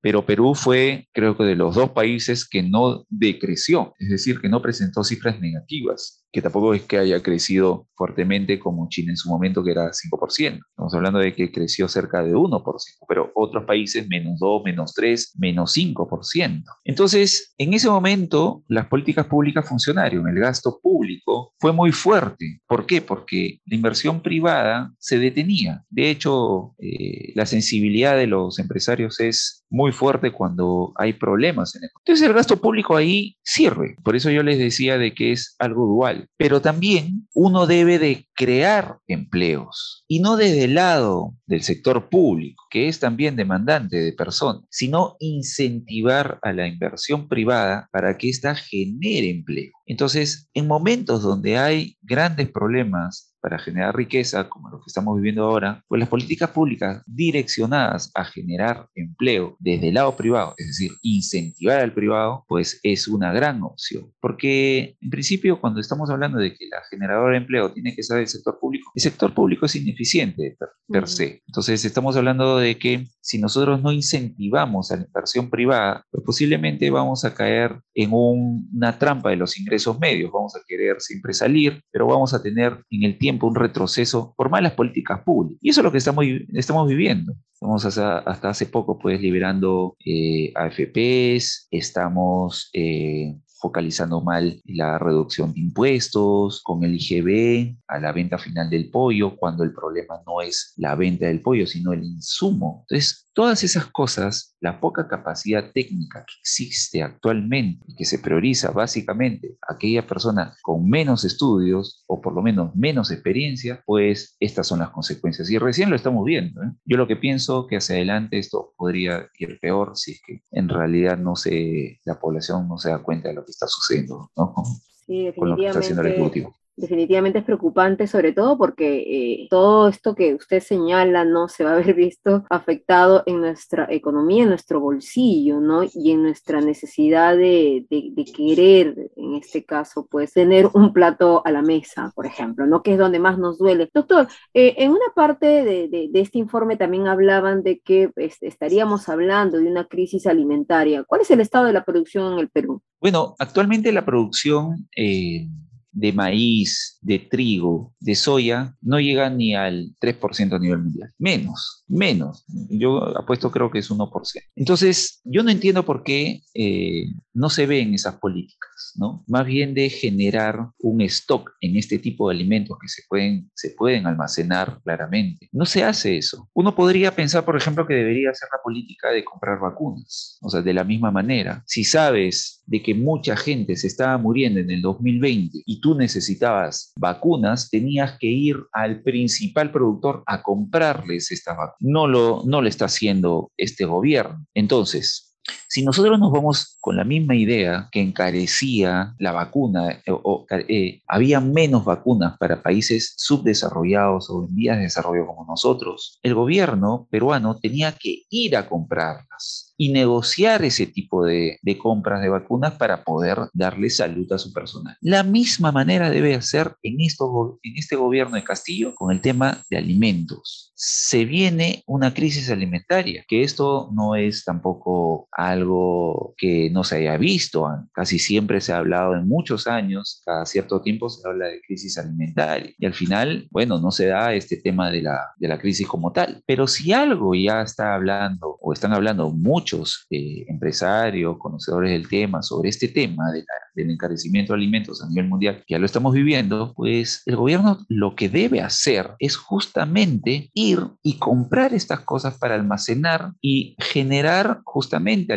Pero 0.00 0.24
Perú 0.24 0.54
fue, 0.54 1.08
creo 1.12 1.36
que, 1.36 1.44
de 1.44 1.54
los 1.54 1.74
dos 1.74 1.90
países 1.90 2.48
que 2.48 2.62
no 2.62 3.04
decreció, 3.08 3.94
es 3.98 4.08
decir, 4.08 4.40
que 4.40 4.48
no 4.48 4.62
presentó 4.62 5.04
cifras 5.04 5.38
negativas 5.40 6.19
que 6.32 6.42
tampoco 6.42 6.74
es 6.74 6.82
que 6.82 6.98
haya 6.98 7.22
crecido 7.22 7.86
fuertemente 7.94 8.58
como 8.58 8.88
China 8.88 9.12
en 9.12 9.16
su 9.16 9.28
momento, 9.28 9.62
que 9.62 9.72
era 9.72 9.90
5%. 9.90 10.60
Estamos 10.70 10.94
hablando 10.94 11.18
de 11.18 11.34
que 11.34 11.50
creció 11.50 11.88
cerca 11.88 12.22
de 12.22 12.32
1%, 12.34 12.62
pero 13.06 13.30
otros 13.34 13.64
países 13.64 14.08
menos 14.08 14.38
2, 14.38 14.62
menos 14.64 14.94
3, 14.94 15.34
menos 15.38 15.76
5%. 15.76 16.62
Entonces, 16.84 17.52
en 17.58 17.74
ese 17.74 17.90
momento, 17.90 18.62
las 18.68 18.86
políticas 18.86 19.26
públicas 19.26 19.68
funcionaron, 19.68 20.28
el 20.28 20.38
gasto 20.38 20.78
público 20.82 21.52
fue 21.58 21.72
muy 21.72 21.92
fuerte. 21.92 22.60
¿Por 22.66 22.86
qué? 22.86 23.02
Porque 23.02 23.58
la 23.66 23.76
inversión 23.76 24.22
privada 24.22 24.92
se 24.98 25.18
detenía. 25.18 25.84
De 25.90 26.10
hecho, 26.10 26.74
eh, 26.78 27.32
la 27.34 27.44
sensibilidad 27.44 28.16
de 28.16 28.28
los 28.28 28.58
empresarios 28.58 29.20
es 29.20 29.64
muy 29.68 29.92
fuerte 29.92 30.32
cuando 30.32 30.92
hay 30.96 31.12
problemas 31.12 31.76
en 31.76 31.84
el 31.84 31.90
Entonces 31.98 32.26
el 32.26 32.34
gasto 32.34 32.56
público 32.56 32.96
ahí 32.96 33.36
sirve. 33.42 33.96
Por 34.02 34.16
eso 34.16 34.30
yo 34.30 34.42
les 34.42 34.58
decía 34.58 34.98
de 34.98 35.12
que 35.14 35.32
es 35.32 35.54
algo 35.58 35.86
dual 35.86 36.19
pero 36.36 36.60
también 36.60 37.28
uno 37.34 37.66
debe 37.66 37.98
de 37.98 38.28
crear 38.34 38.98
empleos 39.06 39.99
y 40.12 40.18
no 40.18 40.36
desde 40.36 40.64
el 40.64 40.74
lado 40.74 41.36
del 41.46 41.62
sector 41.62 42.08
público, 42.08 42.64
que 42.68 42.88
es 42.88 42.98
también 42.98 43.36
demandante 43.36 43.96
de 43.96 44.12
personas, 44.12 44.64
sino 44.68 45.14
incentivar 45.20 46.40
a 46.42 46.52
la 46.52 46.66
inversión 46.66 47.28
privada 47.28 47.88
para 47.92 48.18
que 48.18 48.28
ésta 48.28 48.56
genere 48.56 49.30
empleo. 49.30 49.70
Entonces, 49.86 50.50
en 50.52 50.66
momentos 50.66 51.22
donde 51.22 51.58
hay 51.58 51.96
grandes 52.02 52.50
problemas 52.50 53.30
para 53.40 53.58
generar 53.58 53.96
riqueza, 53.96 54.48
como 54.48 54.68
lo 54.68 54.78
que 54.78 54.84
estamos 54.86 55.16
viviendo 55.16 55.44
ahora, 55.44 55.82
pues 55.88 55.98
las 55.98 56.08
políticas 56.08 56.50
públicas 56.50 57.02
direccionadas 57.06 58.10
a 58.14 58.24
generar 58.24 58.86
empleo 58.94 59.56
desde 59.58 59.88
el 59.88 59.94
lado 59.94 60.16
privado, 60.16 60.54
es 60.58 60.66
decir, 60.66 60.92
incentivar 61.02 61.80
al 61.80 61.94
privado, 61.94 62.44
pues 62.48 62.78
es 62.82 63.08
una 63.08 63.32
gran 63.32 63.62
opción. 63.62 64.12
Porque 64.20 64.96
en 65.00 65.10
principio, 65.10 65.60
cuando 65.60 65.80
estamos 65.80 66.10
hablando 66.10 66.38
de 66.38 66.54
que 66.54 66.66
la 66.66 66.82
generadora 66.90 67.32
de 67.32 67.38
empleo 67.38 67.72
tiene 67.72 67.94
que 67.94 68.02
ser 68.02 68.18
el 68.18 68.28
sector 68.28 68.58
público, 68.60 68.90
el 68.94 69.02
sector 69.02 69.32
público 69.32 69.66
es 69.66 69.74
ineficiente 70.00 70.56
per, 70.88 71.06
se. 71.08 71.42
Entonces, 71.46 71.84
estamos 71.84 72.16
hablando 72.16 72.58
de 72.58 72.78
que 72.78 73.06
si 73.20 73.38
nosotros 73.38 73.82
no 73.82 73.92
incentivamos 73.92 74.90
a 74.90 74.96
la 74.96 75.04
inversión 75.04 75.50
privada, 75.50 76.04
pues 76.10 76.24
posiblemente 76.24 76.90
vamos 76.90 77.24
a 77.24 77.34
caer 77.34 77.80
en 77.94 78.10
una 78.12 78.98
trampa 78.98 79.30
de 79.30 79.36
los 79.36 79.58
ingresos 79.58 79.98
medios. 79.98 80.32
Vamos 80.32 80.56
a 80.56 80.60
querer 80.66 81.00
siempre 81.00 81.32
salir, 81.32 81.82
pero 81.92 82.06
vamos 82.06 82.34
a 82.34 82.42
tener 82.42 82.82
en 82.90 83.04
el 83.04 83.18
tiempo 83.18 83.46
un 83.46 83.54
retroceso 83.54 84.34
por 84.36 84.50
malas 84.50 84.72
políticas 84.72 85.20
públicas. 85.22 85.58
Y 85.62 85.70
eso 85.70 85.80
es 85.80 85.84
lo 85.84 85.92
que 85.92 85.98
estamos, 85.98 86.24
estamos 86.54 86.88
viviendo. 86.88 87.34
Estamos 87.52 87.84
hasta, 87.84 88.48
hace 88.48 88.66
poco 88.66 88.98
pues 88.98 89.20
liberando 89.20 89.96
eh, 90.04 90.50
AFPs, 90.54 91.68
estamos 91.70 92.70
eh, 92.72 93.34
focalizando 93.60 94.20
mal 94.20 94.60
la 94.64 94.98
reducción 94.98 95.52
de 95.52 95.60
impuestos, 95.60 96.62
con 96.62 96.82
el 96.84 96.94
IGB 96.94 97.76
a 97.86 97.98
la 97.98 98.12
venta 98.12 98.38
final 98.38 98.70
del 98.70 98.90
pollo, 98.90 99.36
cuando 99.36 99.64
el 99.64 99.72
problema 99.72 100.20
no 100.26 100.40
es 100.40 100.72
la 100.76 100.94
venta 100.94 101.26
del 101.26 101.42
pollo, 101.42 101.66
sino 101.66 101.92
el 101.92 102.02
insumo. 102.02 102.84
Entonces, 102.88 103.30
todas 103.32 103.62
esas 103.64 103.86
cosas, 103.86 104.56
la 104.60 104.80
poca 104.80 105.08
capacidad 105.08 105.72
técnica 105.72 106.24
que 106.26 106.34
existe 106.40 107.02
actualmente 107.02 107.84
y 107.86 107.94
que 107.94 108.04
se 108.04 108.18
prioriza 108.18 108.70
básicamente 108.70 109.56
a 109.66 109.74
aquella 109.74 110.06
persona 110.06 110.54
con 110.62 110.88
menos 110.88 111.24
estudios 111.24 112.04
o 112.06 112.20
por 112.20 112.34
lo 112.34 112.42
menos 112.42 112.74
menos 112.74 113.10
experiencia, 113.10 113.82
pues 113.86 114.36
estas 114.40 114.66
son 114.66 114.80
las 114.80 114.90
consecuencias. 114.90 115.50
Y 115.50 115.58
recién 115.58 115.90
lo 115.90 115.96
estamos 115.96 116.24
viendo. 116.24 116.62
¿eh? 116.62 116.72
Yo 116.84 116.96
lo 116.96 117.06
que 117.06 117.16
pienso 117.16 117.66
que 117.66 117.76
hacia 117.76 117.96
adelante 117.96 118.38
esto 118.38 118.72
podría 118.76 119.28
ir 119.38 119.58
peor 119.60 119.96
si 119.96 120.12
es 120.12 120.20
que 120.26 120.42
en 120.50 120.68
realidad 120.68 121.18
no 121.18 121.36
se, 121.36 122.00
la 122.04 122.18
población 122.18 122.68
no 122.68 122.78
se 122.78 122.90
da 122.90 122.98
cuenta 122.98 123.28
de 123.28 123.34
lo 123.34 123.44
que 123.44 123.49
está 123.50 123.66
sucediendo 123.66 124.30
¿no? 124.36 124.52
con, 124.52 124.64
sí, 125.06 125.32
con 125.36 125.50
lo 125.50 125.56
que 125.56 125.66
está 125.66 125.80
haciendo 125.80 126.02
el 126.02 126.08
Ejecutivo 126.08 126.54
definitivamente 126.80 127.38
es 127.38 127.44
preocupante, 127.44 128.06
sobre 128.06 128.32
todo 128.32 128.56
porque 128.58 128.98
eh, 129.00 129.46
todo 129.50 129.88
esto 129.88 130.14
que 130.14 130.34
usted 130.34 130.60
señala, 130.60 131.24
¿no? 131.24 131.48
Se 131.48 131.64
va 131.64 131.72
a 131.72 131.76
ver 131.76 131.94
visto 131.94 132.44
afectado 132.50 133.22
en 133.26 133.40
nuestra 133.40 133.86
economía, 133.90 134.44
en 134.44 134.48
nuestro 134.48 134.80
bolsillo, 134.80 135.60
¿no? 135.60 135.82
Y 135.84 136.10
en 136.10 136.22
nuestra 136.22 136.60
necesidad 136.60 137.36
de, 137.36 137.86
de, 137.88 138.24
querer, 138.24 139.10
en 139.16 139.34
este 139.34 139.64
caso, 139.64 140.06
pues, 140.10 140.32
tener 140.32 140.68
un 140.74 140.92
plato 140.92 141.42
a 141.44 141.50
la 141.50 141.62
mesa, 141.62 142.12
por 142.14 142.26
ejemplo, 142.26 142.66
¿no? 142.66 142.82
Que 142.82 142.92
es 142.92 142.98
donde 142.98 143.18
más 143.18 143.38
nos 143.38 143.58
duele. 143.58 143.90
Doctor, 143.92 144.28
eh, 144.54 144.74
en 144.78 144.90
una 144.90 145.12
parte 145.14 145.46
de, 145.46 145.88
de, 145.88 146.20
este 146.20 146.38
informe 146.38 146.76
también 146.76 147.06
hablaban 147.06 147.62
de 147.62 147.80
que 147.80 148.08
pues, 148.08 148.36
estaríamos 148.40 149.08
hablando 149.08 149.58
de 149.58 149.66
una 149.66 149.86
crisis 149.86 150.26
alimentaria. 150.26 151.04
¿Cuál 151.04 151.22
es 151.22 151.30
el 151.30 151.40
estado 151.40 151.66
de 151.66 151.72
la 151.72 151.84
producción 151.84 152.32
en 152.32 152.38
el 152.38 152.48
Perú? 152.48 152.82
Bueno, 153.00 153.34
actualmente 153.38 153.92
la 153.92 154.04
producción 154.04 154.88
eh, 154.94 155.48
de 155.92 156.12
maíz, 156.12 156.98
de 157.00 157.18
trigo, 157.18 157.94
de 158.00 158.14
soya, 158.14 158.74
no 158.80 159.00
llega 159.00 159.30
ni 159.30 159.54
al 159.54 159.94
3% 160.00 160.54
a 160.54 160.58
nivel 160.58 160.78
mundial. 160.78 161.12
Menos, 161.18 161.84
menos. 161.88 162.44
Yo 162.70 163.16
apuesto 163.16 163.50
creo 163.50 163.70
que 163.70 163.78
es 163.78 163.90
1%. 163.90 164.10
Entonces, 164.56 165.20
yo 165.24 165.42
no 165.42 165.50
entiendo 165.50 165.84
por 165.84 166.02
qué 166.02 166.42
eh, 166.54 167.06
no 167.34 167.50
se 167.50 167.66
ven 167.66 167.94
esas 167.94 168.16
políticas. 168.16 168.70
¿no? 168.96 169.24
Más 169.26 169.46
bien 169.46 169.74
de 169.74 169.88
generar 169.90 170.70
un 170.78 171.00
stock 171.02 171.52
en 171.60 171.76
este 171.76 171.98
tipo 171.98 172.28
de 172.28 172.34
alimentos 172.34 172.78
que 172.80 172.88
se 172.88 173.02
pueden, 173.08 173.50
se 173.54 173.70
pueden 173.70 174.06
almacenar 174.06 174.80
claramente. 174.82 175.48
No 175.52 175.66
se 175.66 175.84
hace 175.84 176.16
eso. 176.16 176.48
Uno 176.54 176.74
podría 176.74 177.14
pensar, 177.14 177.44
por 177.44 177.56
ejemplo, 177.56 177.86
que 177.86 177.94
debería 177.94 178.34
ser 178.34 178.48
la 178.52 178.62
política 178.62 179.10
de 179.10 179.24
comprar 179.24 179.58
vacunas. 179.60 180.38
O 180.42 180.50
sea, 180.50 180.62
de 180.62 180.74
la 180.74 180.84
misma 180.84 181.10
manera, 181.10 181.62
si 181.66 181.84
sabes 181.84 182.62
de 182.66 182.82
que 182.82 182.94
mucha 182.94 183.36
gente 183.36 183.76
se 183.76 183.86
estaba 183.86 184.16
muriendo 184.18 184.60
en 184.60 184.70
el 184.70 184.82
2020 184.82 185.62
y 185.64 185.79
tú 185.80 185.94
necesitabas 185.94 186.92
vacunas, 186.96 187.70
tenías 187.70 188.18
que 188.18 188.28
ir 188.28 188.56
al 188.72 189.02
principal 189.02 189.70
productor 189.72 190.22
a 190.26 190.42
comprarles 190.42 191.30
estas 191.30 191.56
vacunas. 191.56 191.76
No 191.80 192.06
lo, 192.06 192.42
no 192.44 192.62
lo 192.62 192.68
está 192.68 192.86
haciendo 192.86 193.50
este 193.56 193.84
gobierno. 193.84 194.46
Entonces, 194.54 195.30
si 195.68 195.84
nosotros 195.84 196.18
nos 196.18 196.32
vamos 196.32 196.76
con 196.80 196.96
la 196.96 197.04
misma 197.04 197.34
idea 197.34 197.88
que 197.90 198.00
encarecía 198.00 199.14
la 199.18 199.32
vacuna 199.32 199.90
eh, 199.90 200.10
o, 200.10 200.46
eh, 200.50 201.00
había 201.06 201.40
menos 201.40 201.84
vacunas 201.84 202.36
para 202.38 202.62
países 202.62 203.14
subdesarrollados 203.16 204.30
o 204.30 204.46
en 204.46 204.54
vías 204.54 204.76
de 204.76 204.84
desarrollo 204.84 205.26
como 205.26 205.46
nosotros, 205.46 206.18
el 206.22 206.34
gobierno 206.34 207.06
peruano 207.10 207.58
tenía 207.58 207.92
que 207.92 208.22
ir 208.30 208.56
a 208.56 208.68
comprarlas 208.68 209.69
y 209.80 209.92
negociar 209.92 210.62
ese 210.62 210.86
tipo 210.86 211.24
de, 211.24 211.58
compras 211.78 212.20
de 212.20 212.28
vacunas 212.28 212.74
para 212.74 213.02
poder 213.02 213.38
darle 213.54 213.88
salud 213.88 214.30
a 214.30 214.36
su 214.36 214.52
personal. 214.52 214.94
La 215.00 215.22
misma 215.22 215.72
manera 215.72 216.10
debe 216.10 216.34
hacer 216.34 216.74
en, 216.82 217.00
esto, 217.00 217.58
en 217.62 217.78
este 217.78 217.96
gobierno 217.96 218.36
de 218.36 218.44
Castillo 218.44 218.94
con 218.94 219.10
el 219.10 219.22
tema 219.22 219.62
de 219.70 219.78
alimentos. 219.78 220.70
Se 220.74 221.24
viene 221.24 221.82
una 221.86 222.12
crisis 222.12 222.50
alimentaria, 222.50 223.24
que 223.26 223.42
esto 223.42 223.88
no 223.94 224.16
es 224.16 224.44
tampoco 224.44 225.28
algo 225.32 226.34
que 226.36 226.68
no 226.68 226.84
se 226.84 226.96
haya 226.96 227.16
visto. 227.16 227.66
Casi 227.92 228.18
siempre 228.18 228.60
se 228.60 228.74
ha 228.74 228.78
hablado 228.78 229.14
en 229.14 229.26
muchos 229.26 229.66
años, 229.66 230.20
cada 230.26 230.44
cierto 230.44 230.82
tiempo 230.82 231.08
se 231.08 231.26
habla 231.26 231.46
de 231.46 231.62
crisis 231.62 231.96
alimentaria. 231.96 232.70
Y 232.78 232.84
al 232.84 232.92
final, 232.92 233.48
bueno, 233.50 233.80
no 233.80 233.90
se 233.90 234.08
da 234.08 234.34
este 234.34 234.58
tema 234.58 234.90
de 234.90 235.00
la, 235.00 235.32
de 235.38 235.48
la 235.48 235.58
crisis 235.58 235.88
como 235.88 236.12
tal. 236.12 236.42
Pero 236.44 236.66
si 236.66 236.92
algo 236.92 237.34
ya 237.34 237.62
está 237.62 237.94
hablando 237.94 238.58
o 238.60 238.74
están 238.74 238.92
hablando 238.92 239.30
mucho 239.30 239.69
eh, 240.10 240.44
empresarios, 240.48 241.36
conocedores 241.38 241.90
del 241.90 242.08
tema, 242.08 242.42
sobre 242.42 242.68
este 242.68 242.88
tema 242.88 243.24
del 243.74 243.90
encarecimiento 243.90 244.52
de 244.52 244.58
alimentos 244.58 245.02
a 245.02 245.08
nivel 245.08 245.28
mundial, 245.28 245.64
que 245.66 245.74
ya 245.74 245.78
lo 245.78 245.86
estamos 245.86 246.14
viviendo, 246.14 246.72
pues 246.74 247.22
el 247.26 247.36
gobierno 247.36 247.78
lo 247.88 248.14
que 248.14 248.28
debe 248.28 248.60
hacer 248.60 249.12
es 249.18 249.36
justamente 249.36 250.50
ir 250.54 250.80
y 251.02 251.18
comprar 251.18 251.74
estas 251.74 252.00
cosas 252.00 252.38
para 252.38 252.54
almacenar 252.54 253.32
y 253.40 253.76
generar 253.78 254.60
justamente 254.64 255.32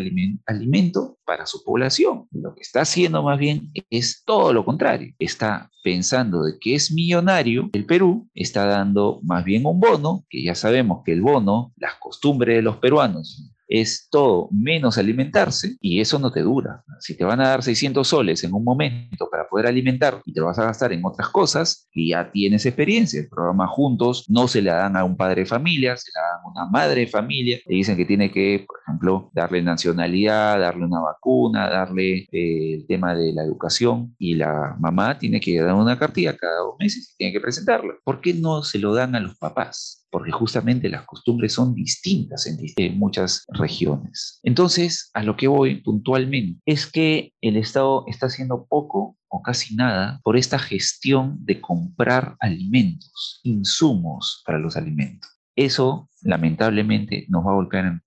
alimento 0.45 1.17
para 1.25 1.45
su 1.45 1.63
población. 1.63 2.27
Lo 2.31 2.53
que 2.55 2.61
está 2.61 2.81
haciendo 2.81 3.23
más 3.23 3.39
bien 3.39 3.71
es 3.89 4.23
todo 4.25 4.53
lo 4.53 4.65
contrario. 4.65 5.13
Está 5.19 5.69
pensando 5.83 6.43
de 6.43 6.57
que 6.59 6.75
es 6.75 6.91
millonario, 6.91 7.69
el 7.73 7.85
Perú 7.85 8.29
está 8.33 8.65
dando 8.65 9.19
más 9.23 9.43
bien 9.43 9.65
un 9.65 9.79
bono, 9.79 10.25
que 10.29 10.43
ya 10.43 10.55
sabemos 10.55 11.01
que 11.05 11.11
el 11.11 11.21
bono, 11.21 11.73
las 11.77 11.95
costumbres 11.95 12.55
de 12.55 12.61
los 12.61 12.77
peruanos, 12.77 13.51
es 13.73 14.07
todo 14.11 14.49
menos 14.51 14.99
alimentarse 14.99 15.77
y 15.81 15.99
eso 15.99 16.19
no 16.19 16.31
te 16.31 16.41
dura. 16.41 16.83
Si 16.99 17.17
te 17.17 17.25
van 17.25 17.41
a 17.41 17.49
dar 17.49 17.63
600 17.63 18.07
soles 18.07 18.43
en 18.43 18.53
un 18.53 18.63
momento 18.63 19.27
para 19.31 19.47
poder 19.49 19.65
alimentar 19.65 20.21
y 20.25 20.31
te 20.31 20.41
lo 20.41 20.45
vas 20.45 20.59
a 20.59 20.65
gastar 20.65 20.93
en 20.93 21.03
otras 21.03 21.29
cosas, 21.29 21.89
y 21.91 22.09
ya 22.09 22.31
tienes 22.31 22.67
experiencia, 22.67 23.19
el 23.19 23.29
programa 23.29 23.65
Juntos 23.67 24.29
no 24.29 24.47
se 24.47 24.61
le 24.61 24.69
dan 24.69 24.95
a 24.95 25.03
un 25.03 25.17
padre 25.17 25.41
de 25.41 25.47
familia, 25.47 25.97
se 25.97 26.11
le 26.13 26.21
dan 26.21 26.41
a 26.43 26.51
una 26.51 26.69
madre 26.69 27.01
de 27.01 27.07
familia, 27.07 27.57
le 27.65 27.75
dicen 27.77 27.97
que 27.97 28.05
tiene 28.05 28.31
que, 28.31 28.63
por 28.67 28.77
ejemplo, 28.85 29.31
darle 29.33 29.63
nacionalidad, 29.63 30.59
darle 30.59 30.85
una 30.85 30.99
vacuna, 30.99 31.67
darle 31.67 32.27
eh, 32.31 32.75
el 32.75 32.85
tema 32.85 33.15
de 33.15 33.33
la 33.33 33.43
educación 33.43 34.15
y 34.19 34.35
la 34.35 34.75
mamá 34.79 35.17
tiene 35.17 35.39
que 35.39 35.59
dar 35.59 35.73
una 35.73 35.97
cartilla 35.97 36.37
cada 36.37 36.59
dos 36.59 36.75
meses 36.77 37.11
y 37.11 37.17
tiene 37.17 37.33
que 37.33 37.41
presentarla. 37.41 37.95
¿Por 38.03 38.21
qué 38.21 38.35
no 38.35 38.61
se 38.61 38.77
lo 38.77 38.93
dan 38.93 39.15
a 39.15 39.19
los 39.19 39.35
papás? 39.35 40.02
Porque 40.13 40.31
justamente 40.31 40.89
las 40.89 41.05
costumbres 41.05 41.53
son 41.53 41.73
distintas 41.73 42.45
en, 42.45 42.99
muchas 42.99 43.45
regiones. 43.49 44.39
Entonces, 44.43 45.09
a 45.15 45.23
lo 45.23 45.35
que 45.35 45.47
voy 45.47 45.81
puntualmente 45.81 46.61
es 46.67 46.85
que 46.85 47.33
el 47.41 47.57
Estado 47.57 48.05
está 48.05 48.27
haciendo 48.27 48.67
poco 48.69 49.17
o 49.27 49.41
casi 49.41 49.75
nada 49.75 50.21
por 50.23 50.37
esta 50.37 50.59
gestión 50.59 51.43
de 51.43 51.59
comprar 51.59 52.35
alimentos, 52.39 53.41
insumos 53.41 54.43
para 54.45 54.59
los 54.59 54.77
alimentos. 54.77 55.31
Eso 55.55 56.07
lamentablemente 56.21 57.25
nos 57.29 57.43
va 57.43 57.49
a 57.49 57.55
golpear 57.55 57.99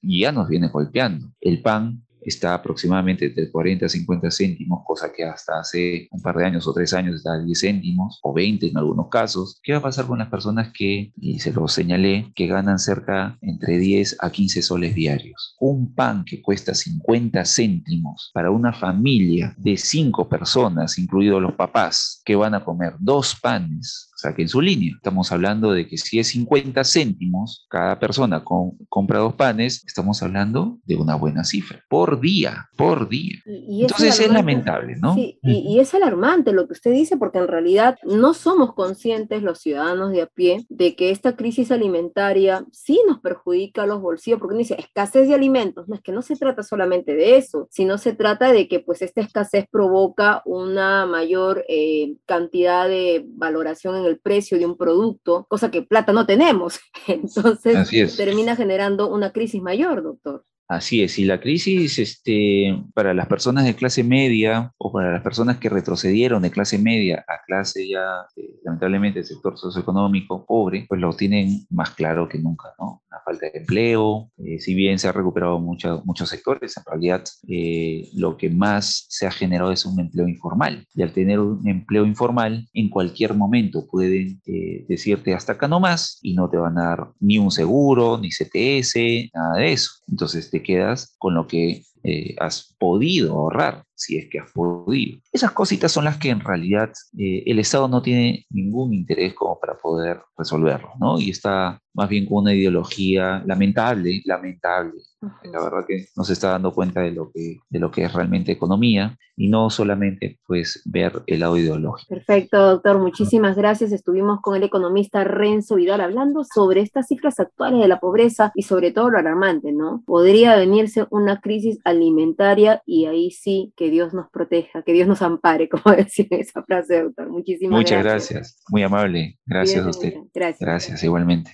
y 0.00 0.20
ya 0.22 0.32
nos 0.32 0.48
viene 0.48 0.68
golpeando. 0.68 1.30
El 1.42 1.60
pan 1.60 2.02
está 2.22 2.54
aproximadamente 2.54 3.26
entre 3.26 3.50
40 3.50 3.86
a 3.86 3.88
50 3.88 4.30
céntimos, 4.30 4.82
cosa 4.84 5.12
que 5.12 5.24
hasta 5.24 5.60
hace 5.60 6.08
un 6.10 6.20
par 6.20 6.36
de 6.36 6.46
años 6.46 6.66
o 6.66 6.72
tres 6.72 6.92
años 6.92 7.16
está 7.16 7.34
a 7.34 7.38
10 7.38 7.60
céntimos 7.60 8.18
o 8.22 8.32
20 8.32 8.68
en 8.68 8.76
algunos 8.76 9.08
casos. 9.08 9.58
¿Qué 9.62 9.72
va 9.72 9.78
a 9.78 9.82
pasar 9.82 10.06
con 10.06 10.18
las 10.18 10.28
personas 10.28 10.72
que, 10.72 11.12
y 11.16 11.38
se 11.38 11.52
lo 11.52 11.68
señalé, 11.68 12.32
que 12.34 12.46
ganan 12.46 12.78
cerca 12.78 13.38
entre 13.40 13.78
10 13.78 14.18
a 14.20 14.30
15 14.30 14.62
soles 14.62 14.94
diarios? 14.94 15.56
Un 15.60 15.94
pan 15.94 16.24
que 16.24 16.42
cuesta 16.42 16.74
50 16.74 17.44
céntimos 17.44 18.30
para 18.34 18.50
una 18.50 18.72
familia 18.72 19.54
de 19.58 19.76
5 19.76 20.28
personas, 20.28 20.98
incluidos 20.98 21.42
los 21.42 21.54
papás, 21.54 22.22
que 22.24 22.36
van 22.36 22.54
a 22.54 22.64
comer 22.64 22.94
dos 22.98 23.36
panes 23.40 24.09
saquen 24.20 24.48
su 24.48 24.60
línea. 24.60 24.94
Estamos 24.96 25.32
hablando 25.32 25.72
de 25.72 25.86
que 25.86 25.98
si 25.98 26.18
es 26.18 26.28
50 26.28 26.84
céntimos 26.84 27.66
cada 27.68 27.98
persona 27.98 28.44
compra 28.88 29.18
dos 29.18 29.34
panes, 29.34 29.84
estamos 29.86 30.22
hablando 30.22 30.78
de 30.84 30.96
una 30.96 31.14
buena 31.14 31.44
cifra. 31.44 31.82
Por 31.88 32.20
día, 32.20 32.68
por 32.76 33.08
día. 33.08 33.38
Entonces 33.46 34.20
es, 34.20 34.30
lamentable, 34.30 34.96
¿no? 34.96 35.14
Sí, 35.14 35.38
y, 35.42 35.78
es 35.78 35.94
alarmante 35.94 36.52
lo 36.52 36.66
que 36.66 36.74
usted 36.74 36.92
dice, 36.92 37.16
porque 37.16 37.38
en 37.38 37.48
realidad 37.48 37.96
no 38.04 38.34
somos 38.34 38.74
conscientes 38.74 39.42
los 39.42 39.58
ciudadanos 39.58 40.12
de 40.12 40.22
a 40.22 40.26
pie 40.26 40.64
de 40.68 40.94
que 40.94 41.10
esta 41.10 41.36
crisis 41.36 41.70
alimentaria 41.70 42.64
sí 42.72 43.00
nos 43.06 43.20
perjudica 43.20 43.82
a 43.82 43.86
los 43.86 44.00
bolsillos, 44.00 44.38
porque 44.38 44.54
uno 44.54 44.60
dice 44.60 44.76
escasez 44.78 45.28
de 45.28 45.34
alimentos. 45.34 45.88
No 45.88 45.94
es 45.94 46.02
que 46.02 46.12
no 46.12 46.22
se 46.22 46.36
trata 46.36 46.62
solamente 46.62 47.14
de 47.14 47.36
eso, 47.36 47.68
sino 47.70 47.98
se 47.98 48.14
trata 48.14 48.52
de 48.52 48.68
que 48.68 48.80
pues 48.80 49.02
esta 49.02 49.20
escasez 49.20 49.66
provoca 49.70 50.42
una 50.44 51.06
mayor 51.06 51.64
eh, 51.68 52.16
cantidad 52.26 52.88
de 52.88 53.24
valoración 53.26 53.96
en 53.96 54.04
el 54.04 54.09
el 54.10 54.18
precio 54.18 54.58
de 54.58 54.66
un 54.66 54.76
producto, 54.76 55.46
cosa 55.48 55.70
que 55.70 55.82
plata 55.82 56.12
no 56.12 56.26
tenemos. 56.26 56.80
Entonces 57.06 58.16
termina 58.16 58.56
generando 58.56 59.08
una 59.08 59.32
crisis 59.32 59.62
mayor, 59.62 60.02
doctor. 60.02 60.44
Así 60.70 61.02
es, 61.02 61.18
y 61.18 61.24
la 61.24 61.40
crisis 61.40 61.98
este, 61.98 62.80
para 62.94 63.12
las 63.12 63.26
personas 63.26 63.64
de 63.64 63.74
clase 63.74 64.04
media 64.04 64.72
o 64.78 64.92
para 64.92 65.10
las 65.10 65.20
personas 65.20 65.58
que 65.58 65.68
retrocedieron 65.68 66.42
de 66.42 66.52
clase 66.52 66.78
media 66.78 67.24
a 67.26 67.44
clase 67.44 67.88
ya, 67.88 68.24
eh, 68.36 68.60
lamentablemente, 68.62 69.18
el 69.18 69.24
sector 69.24 69.58
socioeconómico 69.58 70.46
pobre, 70.46 70.86
pues 70.88 71.00
lo 71.00 71.12
tienen 71.12 71.66
más 71.70 71.90
claro 71.90 72.28
que 72.28 72.38
nunca, 72.38 72.68
¿no? 72.78 73.02
La 73.10 73.18
falta 73.24 73.46
de 73.46 73.58
empleo, 73.58 74.30
eh, 74.38 74.60
si 74.60 74.74
bien 74.74 75.00
se 75.00 75.08
ha 75.08 75.12
recuperado 75.12 75.58
mucho, 75.58 76.02
muchos 76.04 76.28
sectores, 76.28 76.76
en 76.76 76.84
realidad 76.86 77.24
eh, 77.48 78.08
lo 78.14 78.36
que 78.36 78.48
más 78.48 79.06
se 79.08 79.26
ha 79.26 79.32
generado 79.32 79.72
es 79.72 79.84
un 79.84 79.98
empleo 79.98 80.28
informal. 80.28 80.86
Y 80.94 81.02
al 81.02 81.12
tener 81.12 81.40
un 81.40 81.66
empleo 81.66 82.06
informal, 82.06 82.68
en 82.74 82.90
cualquier 82.90 83.34
momento 83.34 83.88
pueden 83.90 84.40
decirte 84.88 85.34
hasta 85.34 85.54
acá 85.54 85.66
no 85.66 85.80
más 85.80 86.20
y 86.22 86.34
no 86.34 86.48
te 86.48 86.58
van 86.58 86.78
a 86.78 86.90
dar 86.90 87.08
ni 87.18 87.38
un 87.38 87.50
seguro, 87.50 88.18
ni 88.18 88.28
CTS, 88.28 89.30
nada 89.34 89.56
de 89.56 89.72
eso. 89.72 89.90
Entonces 90.06 90.48
te 90.48 90.59
quedas 90.62 91.14
con 91.18 91.34
lo 91.34 91.46
que 91.46 91.82
eh, 92.02 92.34
has 92.38 92.74
podido 92.78 93.34
ahorrar, 93.34 93.84
si 94.00 94.16
es 94.16 94.28
que 94.30 94.40
has 94.40 94.50
podido. 94.52 95.20
Esas 95.30 95.52
cositas 95.52 95.92
son 95.92 96.04
las 96.04 96.16
que 96.16 96.30
en 96.30 96.40
realidad 96.40 96.90
eh, 97.18 97.42
el 97.46 97.58
Estado 97.58 97.86
no 97.86 98.00
tiene 98.00 98.46
ningún 98.50 98.94
interés 98.94 99.34
como 99.34 99.60
para 99.60 99.76
poder 99.76 100.20
resolverlo, 100.36 100.92
¿no? 100.98 101.18
Y 101.18 101.30
está 101.30 101.80
más 101.92 102.08
bien 102.08 102.26
con 102.26 102.38
una 102.38 102.54
ideología 102.54 103.42
lamentable, 103.46 104.22
lamentable. 104.24 105.00
La 105.44 105.62
verdad 105.62 105.84
que 105.86 106.06
no 106.16 106.24
se 106.24 106.32
está 106.32 106.50
dando 106.50 106.72
cuenta 106.72 107.02
de 107.02 107.12
lo 107.12 107.30
que, 107.30 107.58
de 107.68 107.78
lo 107.78 107.90
que 107.90 108.04
es 108.04 108.12
realmente 108.12 108.52
economía 108.52 109.18
y 109.36 109.48
no 109.48 109.68
solamente 109.70 110.38
pues 110.46 110.82
ver 110.84 111.22
el 111.26 111.40
lado 111.40 111.56
ideológico. 111.56 112.08
Perfecto, 112.08 112.58
doctor. 112.58 112.98
Muchísimas 112.98 113.56
gracias. 113.56 113.92
Estuvimos 113.92 114.40
con 114.40 114.56
el 114.56 114.62
economista 114.62 115.24
Renzo 115.24 115.74
Vidal 115.74 116.00
hablando 116.00 116.44
sobre 116.44 116.80
estas 116.80 117.08
cifras 117.08 117.38
actuales 117.38 117.80
de 117.80 117.88
la 117.88 118.00
pobreza 118.00 118.52
y 118.54 118.62
sobre 118.62 118.92
todo 118.92 119.10
lo 119.10 119.18
alarmante, 119.18 119.72
¿no? 119.72 120.02
Podría 120.06 120.56
venirse 120.56 121.06
una 121.10 121.40
crisis 121.40 121.80
alimentaria 121.84 122.82
y 122.86 123.06
ahí 123.06 123.30
sí 123.30 123.72
que 123.76 123.89
Dios 123.90 124.14
nos 124.14 124.30
proteja, 124.30 124.82
que 124.82 124.92
Dios 124.92 125.06
nos 125.08 125.22
ampare, 125.22 125.68
como 125.70 125.94
decía 125.94 126.26
esa 126.30 126.62
frase, 126.62 127.02
doctor. 127.02 127.28
Muchísimas 127.30 127.78
Muchas 127.78 128.02
gracias. 128.02 128.62
Muy 128.68 128.82
amable. 128.82 129.38
Gracias 129.46 129.84
a 129.84 129.90
usted. 129.90 130.14
Gracias. 130.32 130.60
Gracias, 130.60 131.04
igualmente. 131.04 131.50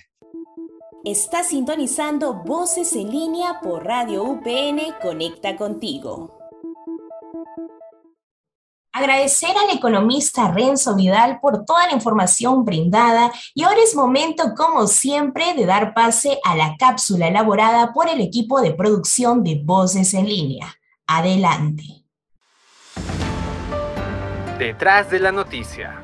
Está 1.03 1.43
sintonizando 1.43 2.43
Voces 2.43 2.93
en 2.95 3.09
línea 3.11 3.61
por 3.61 3.85
Radio 3.85 4.23
UPN 4.23 4.95
Conecta 5.01 5.55
contigo. 5.55 6.37
Agradecer 8.97 9.51
al 9.51 9.77
economista 9.77 10.51
Renzo 10.51 10.95
Vidal 10.95 11.39
por 11.39 11.65
toda 11.65 11.85
la 11.85 11.93
información 11.93 12.65
brindada 12.65 13.31
y 13.53 13.63
ahora 13.63 13.77
es 13.83 13.95
momento, 13.95 14.55
como 14.57 14.87
siempre, 14.87 15.53
de 15.53 15.67
dar 15.67 15.93
pase 15.93 16.39
a 16.43 16.55
la 16.55 16.75
cápsula 16.77 17.27
elaborada 17.27 17.93
por 17.93 18.09
el 18.09 18.19
equipo 18.21 18.59
de 18.59 18.73
producción 18.73 19.43
de 19.43 19.61
Voces 19.63 20.15
en 20.15 20.27
línea. 20.27 20.73
Adelante. 21.05 22.06
Detrás 24.57 25.11
de 25.11 25.19
la 25.19 25.31
noticia. 25.31 26.01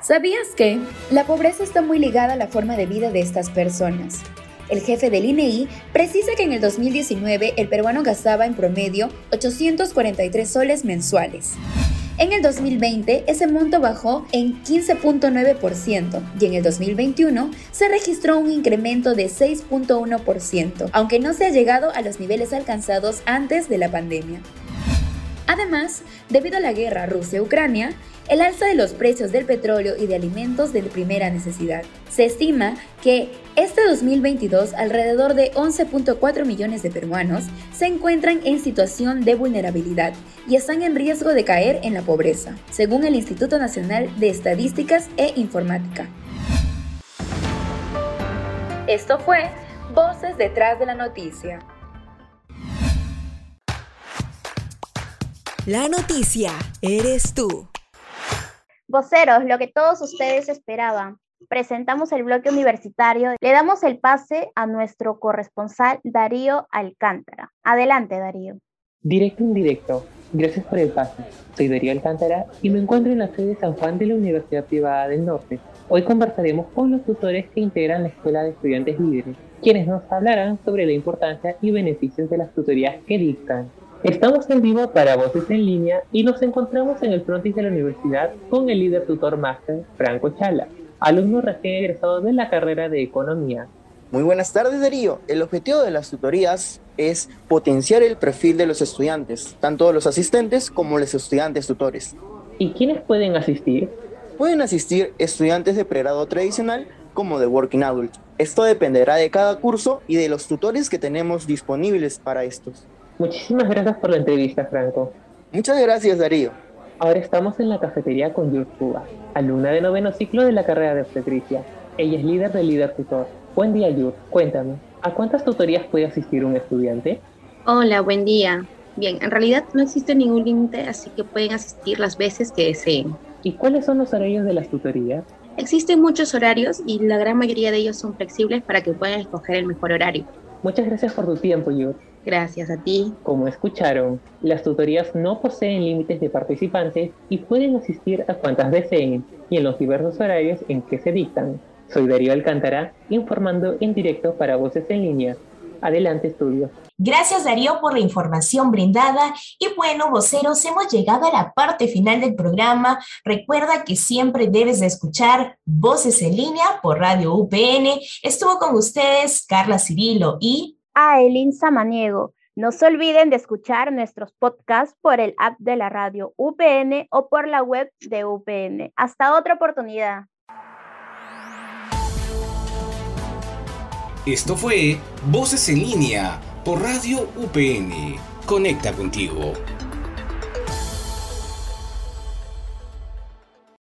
¿Sabías 0.00 0.48
que 0.56 0.78
la 1.10 1.24
pobreza 1.24 1.62
está 1.62 1.82
muy 1.82 1.98
ligada 1.98 2.32
a 2.32 2.36
la 2.36 2.46
forma 2.46 2.76
de 2.76 2.86
vida 2.86 3.10
de 3.10 3.20
estas 3.20 3.50
personas? 3.50 4.22
El 4.70 4.80
jefe 4.80 5.10
del 5.10 5.26
INEI 5.26 5.64
e 5.64 5.68
precisa 5.92 6.32
que 6.34 6.44
en 6.44 6.52
el 6.54 6.62
2019 6.62 7.52
el 7.58 7.68
peruano 7.68 8.02
gastaba 8.02 8.46
en 8.46 8.54
promedio 8.54 9.10
843 9.32 10.48
soles 10.48 10.86
mensuales. 10.86 11.56
En 12.16 12.32
el 12.32 12.40
2020 12.40 13.24
ese 13.26 13.46
monto 13.46 13.78
bajó 13.78 14.26
en 14.32 14.62
15.9% 14.64 16.22
y 16.40 16.46
en 16.46 16.54
el 16.54 16.62
2021 16.62 17.50
se 17.70 17.88
registró 17.88 18.38
un 18.38 18.50
incremento 18.50 19.14
de 19.14 19.26
6.1%, 19.26 20.88
aunque 20.92 21.20
no 21.20 21.34
se 21.34 21.44
ha 21.44 21.50
llegado 21.50 21.92
a 21.94 22.00
los 22.00 22.18
niveles 22.18 22.54
alcanzados 22.54 23.20
antes 23.26 23.68
de 23.68 23.76
la 23.76 23.90
pandemia. 23.90 24.40
Además, 25.48 26.02
debido 26.28 26.58
a 26.58 26.60
la 26.60 26.74
guerra 26.74 27.06
Rusia-Ucrania, 27.06 27.92
el 28.28 28.42
alza 28.42 28.66
de 28.66 28.74
los 28.74 28.92
precios 28.92 29.32
del 29.32 29.46
petróleo 29.46 29.96
y 29.98 30.06
de 30.06 30.14
alimentos 30.14 30.74
de 30.74 30.82
primera 30.82 31.30
necesidad. 31.30 31.84
Se 32.10 32.26
estima 32.26 32.74
que 33.02 33.30
este 33.56 33.82
2022 33.86 34.74
alrededor 34.74 35.32
de 35.32 35.50
11.4 35.52 36.44
millones 36.44 36.82
de 36.82 36.90
peruanos 36.90 37.44
se 37.72 37.86
encuentran 37.86 38.40
en 38.44 38.60
situación 38.60 39.24
de 39.24 39.36
vulnerabilidad 39.36 40.12
y 40.46 40.56
están 40.56 40.82
en 40.82 40.94
riesgo 40.94 41.30
de 41.30 41.44
caer 41.44 41.80
en 41.82 41.94
la 41.94 42.02
pobreza, 42.02 42.54
según 42.70 43.04
el 43.04 43.14
Instituto 43.14 43.58
Nacional 43.58 44.10
de 44.20 44.28
Estadísticas 44.28 45.08
e 45.16 45.32
Informática. 45.36 46.08
Esto 48.86 49.18
fue 49.18 49.48
Voces 49.94 50.36
detrás 50.36 50.78
de 50.78 50.84
la 50.84 50.94
noticia. 50.94 51.60
La 55.68 55.86
noticia 55.86 56.52
eres 56.80 57.34
tú. 57.34 57.68
Voceros, 58.88 59.44
lo 59.44 59.58
que 59.58 59.66
todos 59.66 60.00
ustedes 60.00 60.48
esperaban. 60.48 61.18
Presentamos 61.46 62.10
el 62.12 62.24
bloque 62.24 62.48
universitario. 62.48 63.32
Le 63.38 63.52
damos 63.52 63.82
el 63.82 63.98
pase 63.98 64.50
a 64.54 64.66
nuestro 64.66 65.20
corresponsal 65.20 66.00
Darío 66.04 66.66
Alcántara. 66.70 67.52
Adelante, 67.62 68.18
Darío. 68.18 68.56
Directo 69.02 69.42
en 69.42 69.52
directo. 69.52 70.06
Gracias 70.32 70.64
por 70.64 70.78
el 70.78 70.88
pase. 70.88 71.22
Soy 71.54 71.68
Darío 71.68 71.92
Alcántara 71.92 72.46
y 72.62 72.70
me 72.70 72.78
encuentro 72.78 73.12
en 73.12 73.18
la 73.18 73.28
sede 73.28 73.48
de 73.48 73.56
San 73.56 73.74
Juan 73.74 73.98
de 73.98 74.06
la 74.06 74.14
Universidad 74.14 74.64
Privada 74.64 75.08
del 75.08 75.26
Norte. 75.26 75.58
Hoy 75.90 76.02
conversaremos 76.02 76.68
con 76.74 76.92
los 76.92 77.04
tutores 77.04 77.44
que 77.50 77.60
integran 77.60 78.04
la 78.04 78.08
Escuela 78.08 78.42
de 78.42 78.52
Estudiantes 78.52 78.98
Líderes, 78.98 79.36
quienes 79.60 79.86
nos 79.86 80.02
hablarán 80.10 80.58
sobre 80.64 80.86
la 80.86 80.92
importancia 80.92 81.58
y 81.60 81.72
beneficios 81.72 82.30
de 82.30 82.38
las 82.38 82.54
tutorías 82.54 82.96
que 83.06 83.18
dictan. 83.18 83.70
Estamos 84.04 84.48
en 84.48 84.62
vivo 84.62 84.92
para 84.92 85.16
Voces 85.16 85.50
en 85.50 85.66
Línea 85.66 86.04
y 86.12 86.22
nos 86.22 86.40
encontramos 86.42 87.02
en 87.02 87.12
el 87.12 87.22
frontis 87.22 87.56
de 87.56 87.62
la 87.62 87.68
universidad 87.68 88.30
con 88.48 88.70
el 88.70 88.78
líder 88.78 89.06
tutor 89.06 89.36
máster, 89.36 89.82
Franco 89.96 90.30
Chala, 90.38 90.68
alumno 91.00 91.40
recién 91.40 91.82
egresado 91.82 92.20
de 92.20 92.32
la 92.32 92.48
carrera 92.48 92.88
de 92.88 93.02
Economía. 93.02 93.66
Muy 94.12 94.22
buenas 94.22 94.52
tardes, 94.52 94.80
Darío. 94.80 95.18
El 95.26 95.42
objetivo 95.42 95.82
de 95.82 95.90
las 95.90 96.10
tutorías 96.10 96.80
es 96.96 97.28
potenciar 97.48 98.04
el 98.04 98.16
perfil 98.16 98.56
de 98.56 98.66
los 98.66 98.82
estudiantes, 98.82 99.56
tanto 99.58 99.92
los 99.92 100.06
asistentes 100.06 100.70
como 100.70 101.00
los 101.00 101.12
estudiantes 101.12 101.66
tutores. 101.66 102.14
¿Y 102.58 102.74
quiénes 102.74 103.02
pueden 103.02 103.34
asistir? 103.34 103.90
Pueden 104.38 104.62
asistir 104.62 105.12
estudiantes 105.18 105.74
de 105.74 105.84
pregrado 105.84 106.24
tradicional 106.26 106.86
como 107.14 107.40
de 107.40 107.48
Working 107.48 107.82
Adult. 107.82 108.14
Esto 108.38 108.62
dependerá 108.62 109.16
de 109.16 109.28
cada 109.30 109.56
curso 109.56 110.02
y 110.06 110.14
de 110.14 110.28
los 110.28 110.46
tutores 110.46 110.88
que 110.88 111.00
tenemos 111.00 111.48
disponibles 111.48 112.20
para 112.20 112.44
estos. 112.44 112.86
Muchísimas 113.18 113.68
gracias 113.68 113.96
por 113.98 114.10
la 114.10 114.18
entrevista, 114.18 114.64
Franco. 114.66 115.12
Muchas 115.52 115.80
gracias, 115.80 116.18
Darío. 116.18 116.52
Ahora 117.00 117.18
estamos 117.18 117.58
en 117.58 117.68
la 117.68 117.80
cafetería 117.80 118.32
con 118.32 118.52
Yur 118.52 118.66
Cuba, 118.78 119.04
alumna 119.34 119.70
de 119.70 119.80
noveno 119.80 120.12
ciclo 120.12 120.44
de 120.44 120.52
la 120.52 120.64
carrera 120.64 120.94
de 120.94 121.02
obstetricia. 121.02 121.62
Ella 121.96 122.18
es 122.18 122.24
líder 122.24 122.52
del 122.52 122.68
líder 122.68 122.94
tutor. 122.94 123.26
Buen 123.56 123.72
día, 123.72 123.90
Yur. 123.90 124.14
Cuéntame, 124.30 124.74
¿a 125.02 125.14
cuántas 125.14 125.44
tutorías 125.44 125.84
puede 125.86 126.06
asistir 126.06 126.44
un 126.44 126.56
estudiante? 126.56 127.20
Hola, 127.66 128.02
buen 128.02 128.24
día. 128.24 128.66
Bien, 128.94 129.18
en 129.20 129.30
realidad 129.30 129.64
no 129.74 129.82
existe 129.82 130.14
ningún 130.14 130.44
límite, 130.44 130.82
así 130.82 131.10
que 131.10 131.24
pueden 131.24 131.52
asistir 131.52 131.98
las 131.98 132.16
veces 132.16 132.52
que 132.52 132.66
deseen. 132.66 133.16
¿Y 133.42 133.52
cuáles 133.52 133.84
son 133.84 133.98
los 133.98 134.12
horarios 134.12 134.44
de 134.44 134.54
las 134.54 134.68
tutorías? 134.68 135.24
Existen 135.56 136.00
muchos 136.00 136.34
horarios 136.34 136.82
y 136.86 137.00
la 137.00 137.18
gran 137.18 137.36
mayoría 137.36 137.72
de 137.72 137.78
ellos 137.78 137.96
son 137.96 138.14
flexibles 138.14 138.62
para 138.62 138.80
que 138.80 138.92
puedan 138.92 139.20
escoger 139.20 139.56
el 139.56 139.66
mejor 139.66 139.92
horario. 139.92 140.24
Muchas 140.62 140.86
gracias 140.86 141.12
por 141.12 141.26
tu 141.26 141.36
tiempo, 141.36 141.70
Yur. 141.70 141.96
Gracias 142.28 142.68
a 142.68 142.76
ti. 142.76 143.14
Como 143.22 143.48
escucharon, 143.48 144.20
las 144.42 144.62
tutorías 144.62 145.14
no 145.14 145.40
poseen 145.40 145.82
límites 145.82 146.20
de 146.20 146.28
participantes 146.28 147.10
y 147.30 147.38
pueden 147.38 147.76
asistir 147.76 148.22
a 148.28 148.34
cuantas 148.34 148.70
deseen 148.70 149.24
y 149.48 149.56
en 149.56 149.64
los 149.64 149.78
diversos 149.78 150.20
horarios 150.20 150.60
en 150.68 150.82
que 150.82 150.98
se 150.98 151.10
dictan. 151.10 151.58
Soy 151.90 152.06
Darío 152.06 152.34
Alcántara, 152.34 152.92
informando 153.08 153.78
en 153.80 153.94
directo 153.94 154.34
para 154.34 154.56
Voces 154.56 154.84
en 154.90 155.00
Línea. 155.04 155.36
Adelante, 155.80 156.28
estudio. 156.28 156.70
Gracias, 156.98 157.44
Darío, 157.44 157.80
por 157.80 157.94
la 157.94 158.00
información 158.00 158.72
brindada. 158.72 159.32
Y 159.58 159.68
bueno, 159.74 160.10
voceros, 160.10 160.62
hemos 160.66 160.92
llegado 160.92 161.28
a 161.28 161.32
la 161.32 161.52
parte 161.54 161.88
final 161.88 162.20
del 162.20 162.34
programa. 162.34 162.98
Recuerda 163.24 163.84
que 163.84 163.96
siempre 163.96 164.48
debes 164.48 164.80
de 164.80 164.86
escuchar 164.86 165.56
Voces 165.64 166.20
en 166.20 166.36
Línea 166.36 166.80
por 166.82 166.98
Radio 166.98 167.34
UPN. 167.34 168.00
Estuvo 168.22 168.58
con 168.58 168.74
ustedes 168.74 169.46
Carla 169.46 169.78
Cirilo 169.78 170.36
y 170.40 170.77
a 171.00 171.20
Elin 171.20 171.52
Samaniego. 171.52 172.34
No 172.56 172.72
se 172.72 172.86
olviden 172.86 173.30
de 173.30 173.36
escuchar 173.36 173.92
nuestros 173.92 174.32
podcasts 174.32 174.96
por 175.00 175.20
el 175.20 175.32
app 175.38 175.56
de 175.60 175.76
la 175.76 175.88
radio 175.88 176.34
UPN 176.36 177.06
o 177.10 177.28
por 177.28 177.46
la 177.46 177.62
web 177.62 177.92
de 178.00 178.24
UPN. 178.24 178.92
Hasta 178.96 179.36
otra 179.36 179.54
oportunidad. 179.54 180.24
Esto 184.26 184.56
fue 184.56 184.98
Voces 185.30 185.68
en 185.68 185.78
línea 185.78 186.40
por 186.64 186.82
Radio 186.82 187.28
UPN. 187.36 188.16
Conecta 188.44 188.92
contigo. 188.92 189.52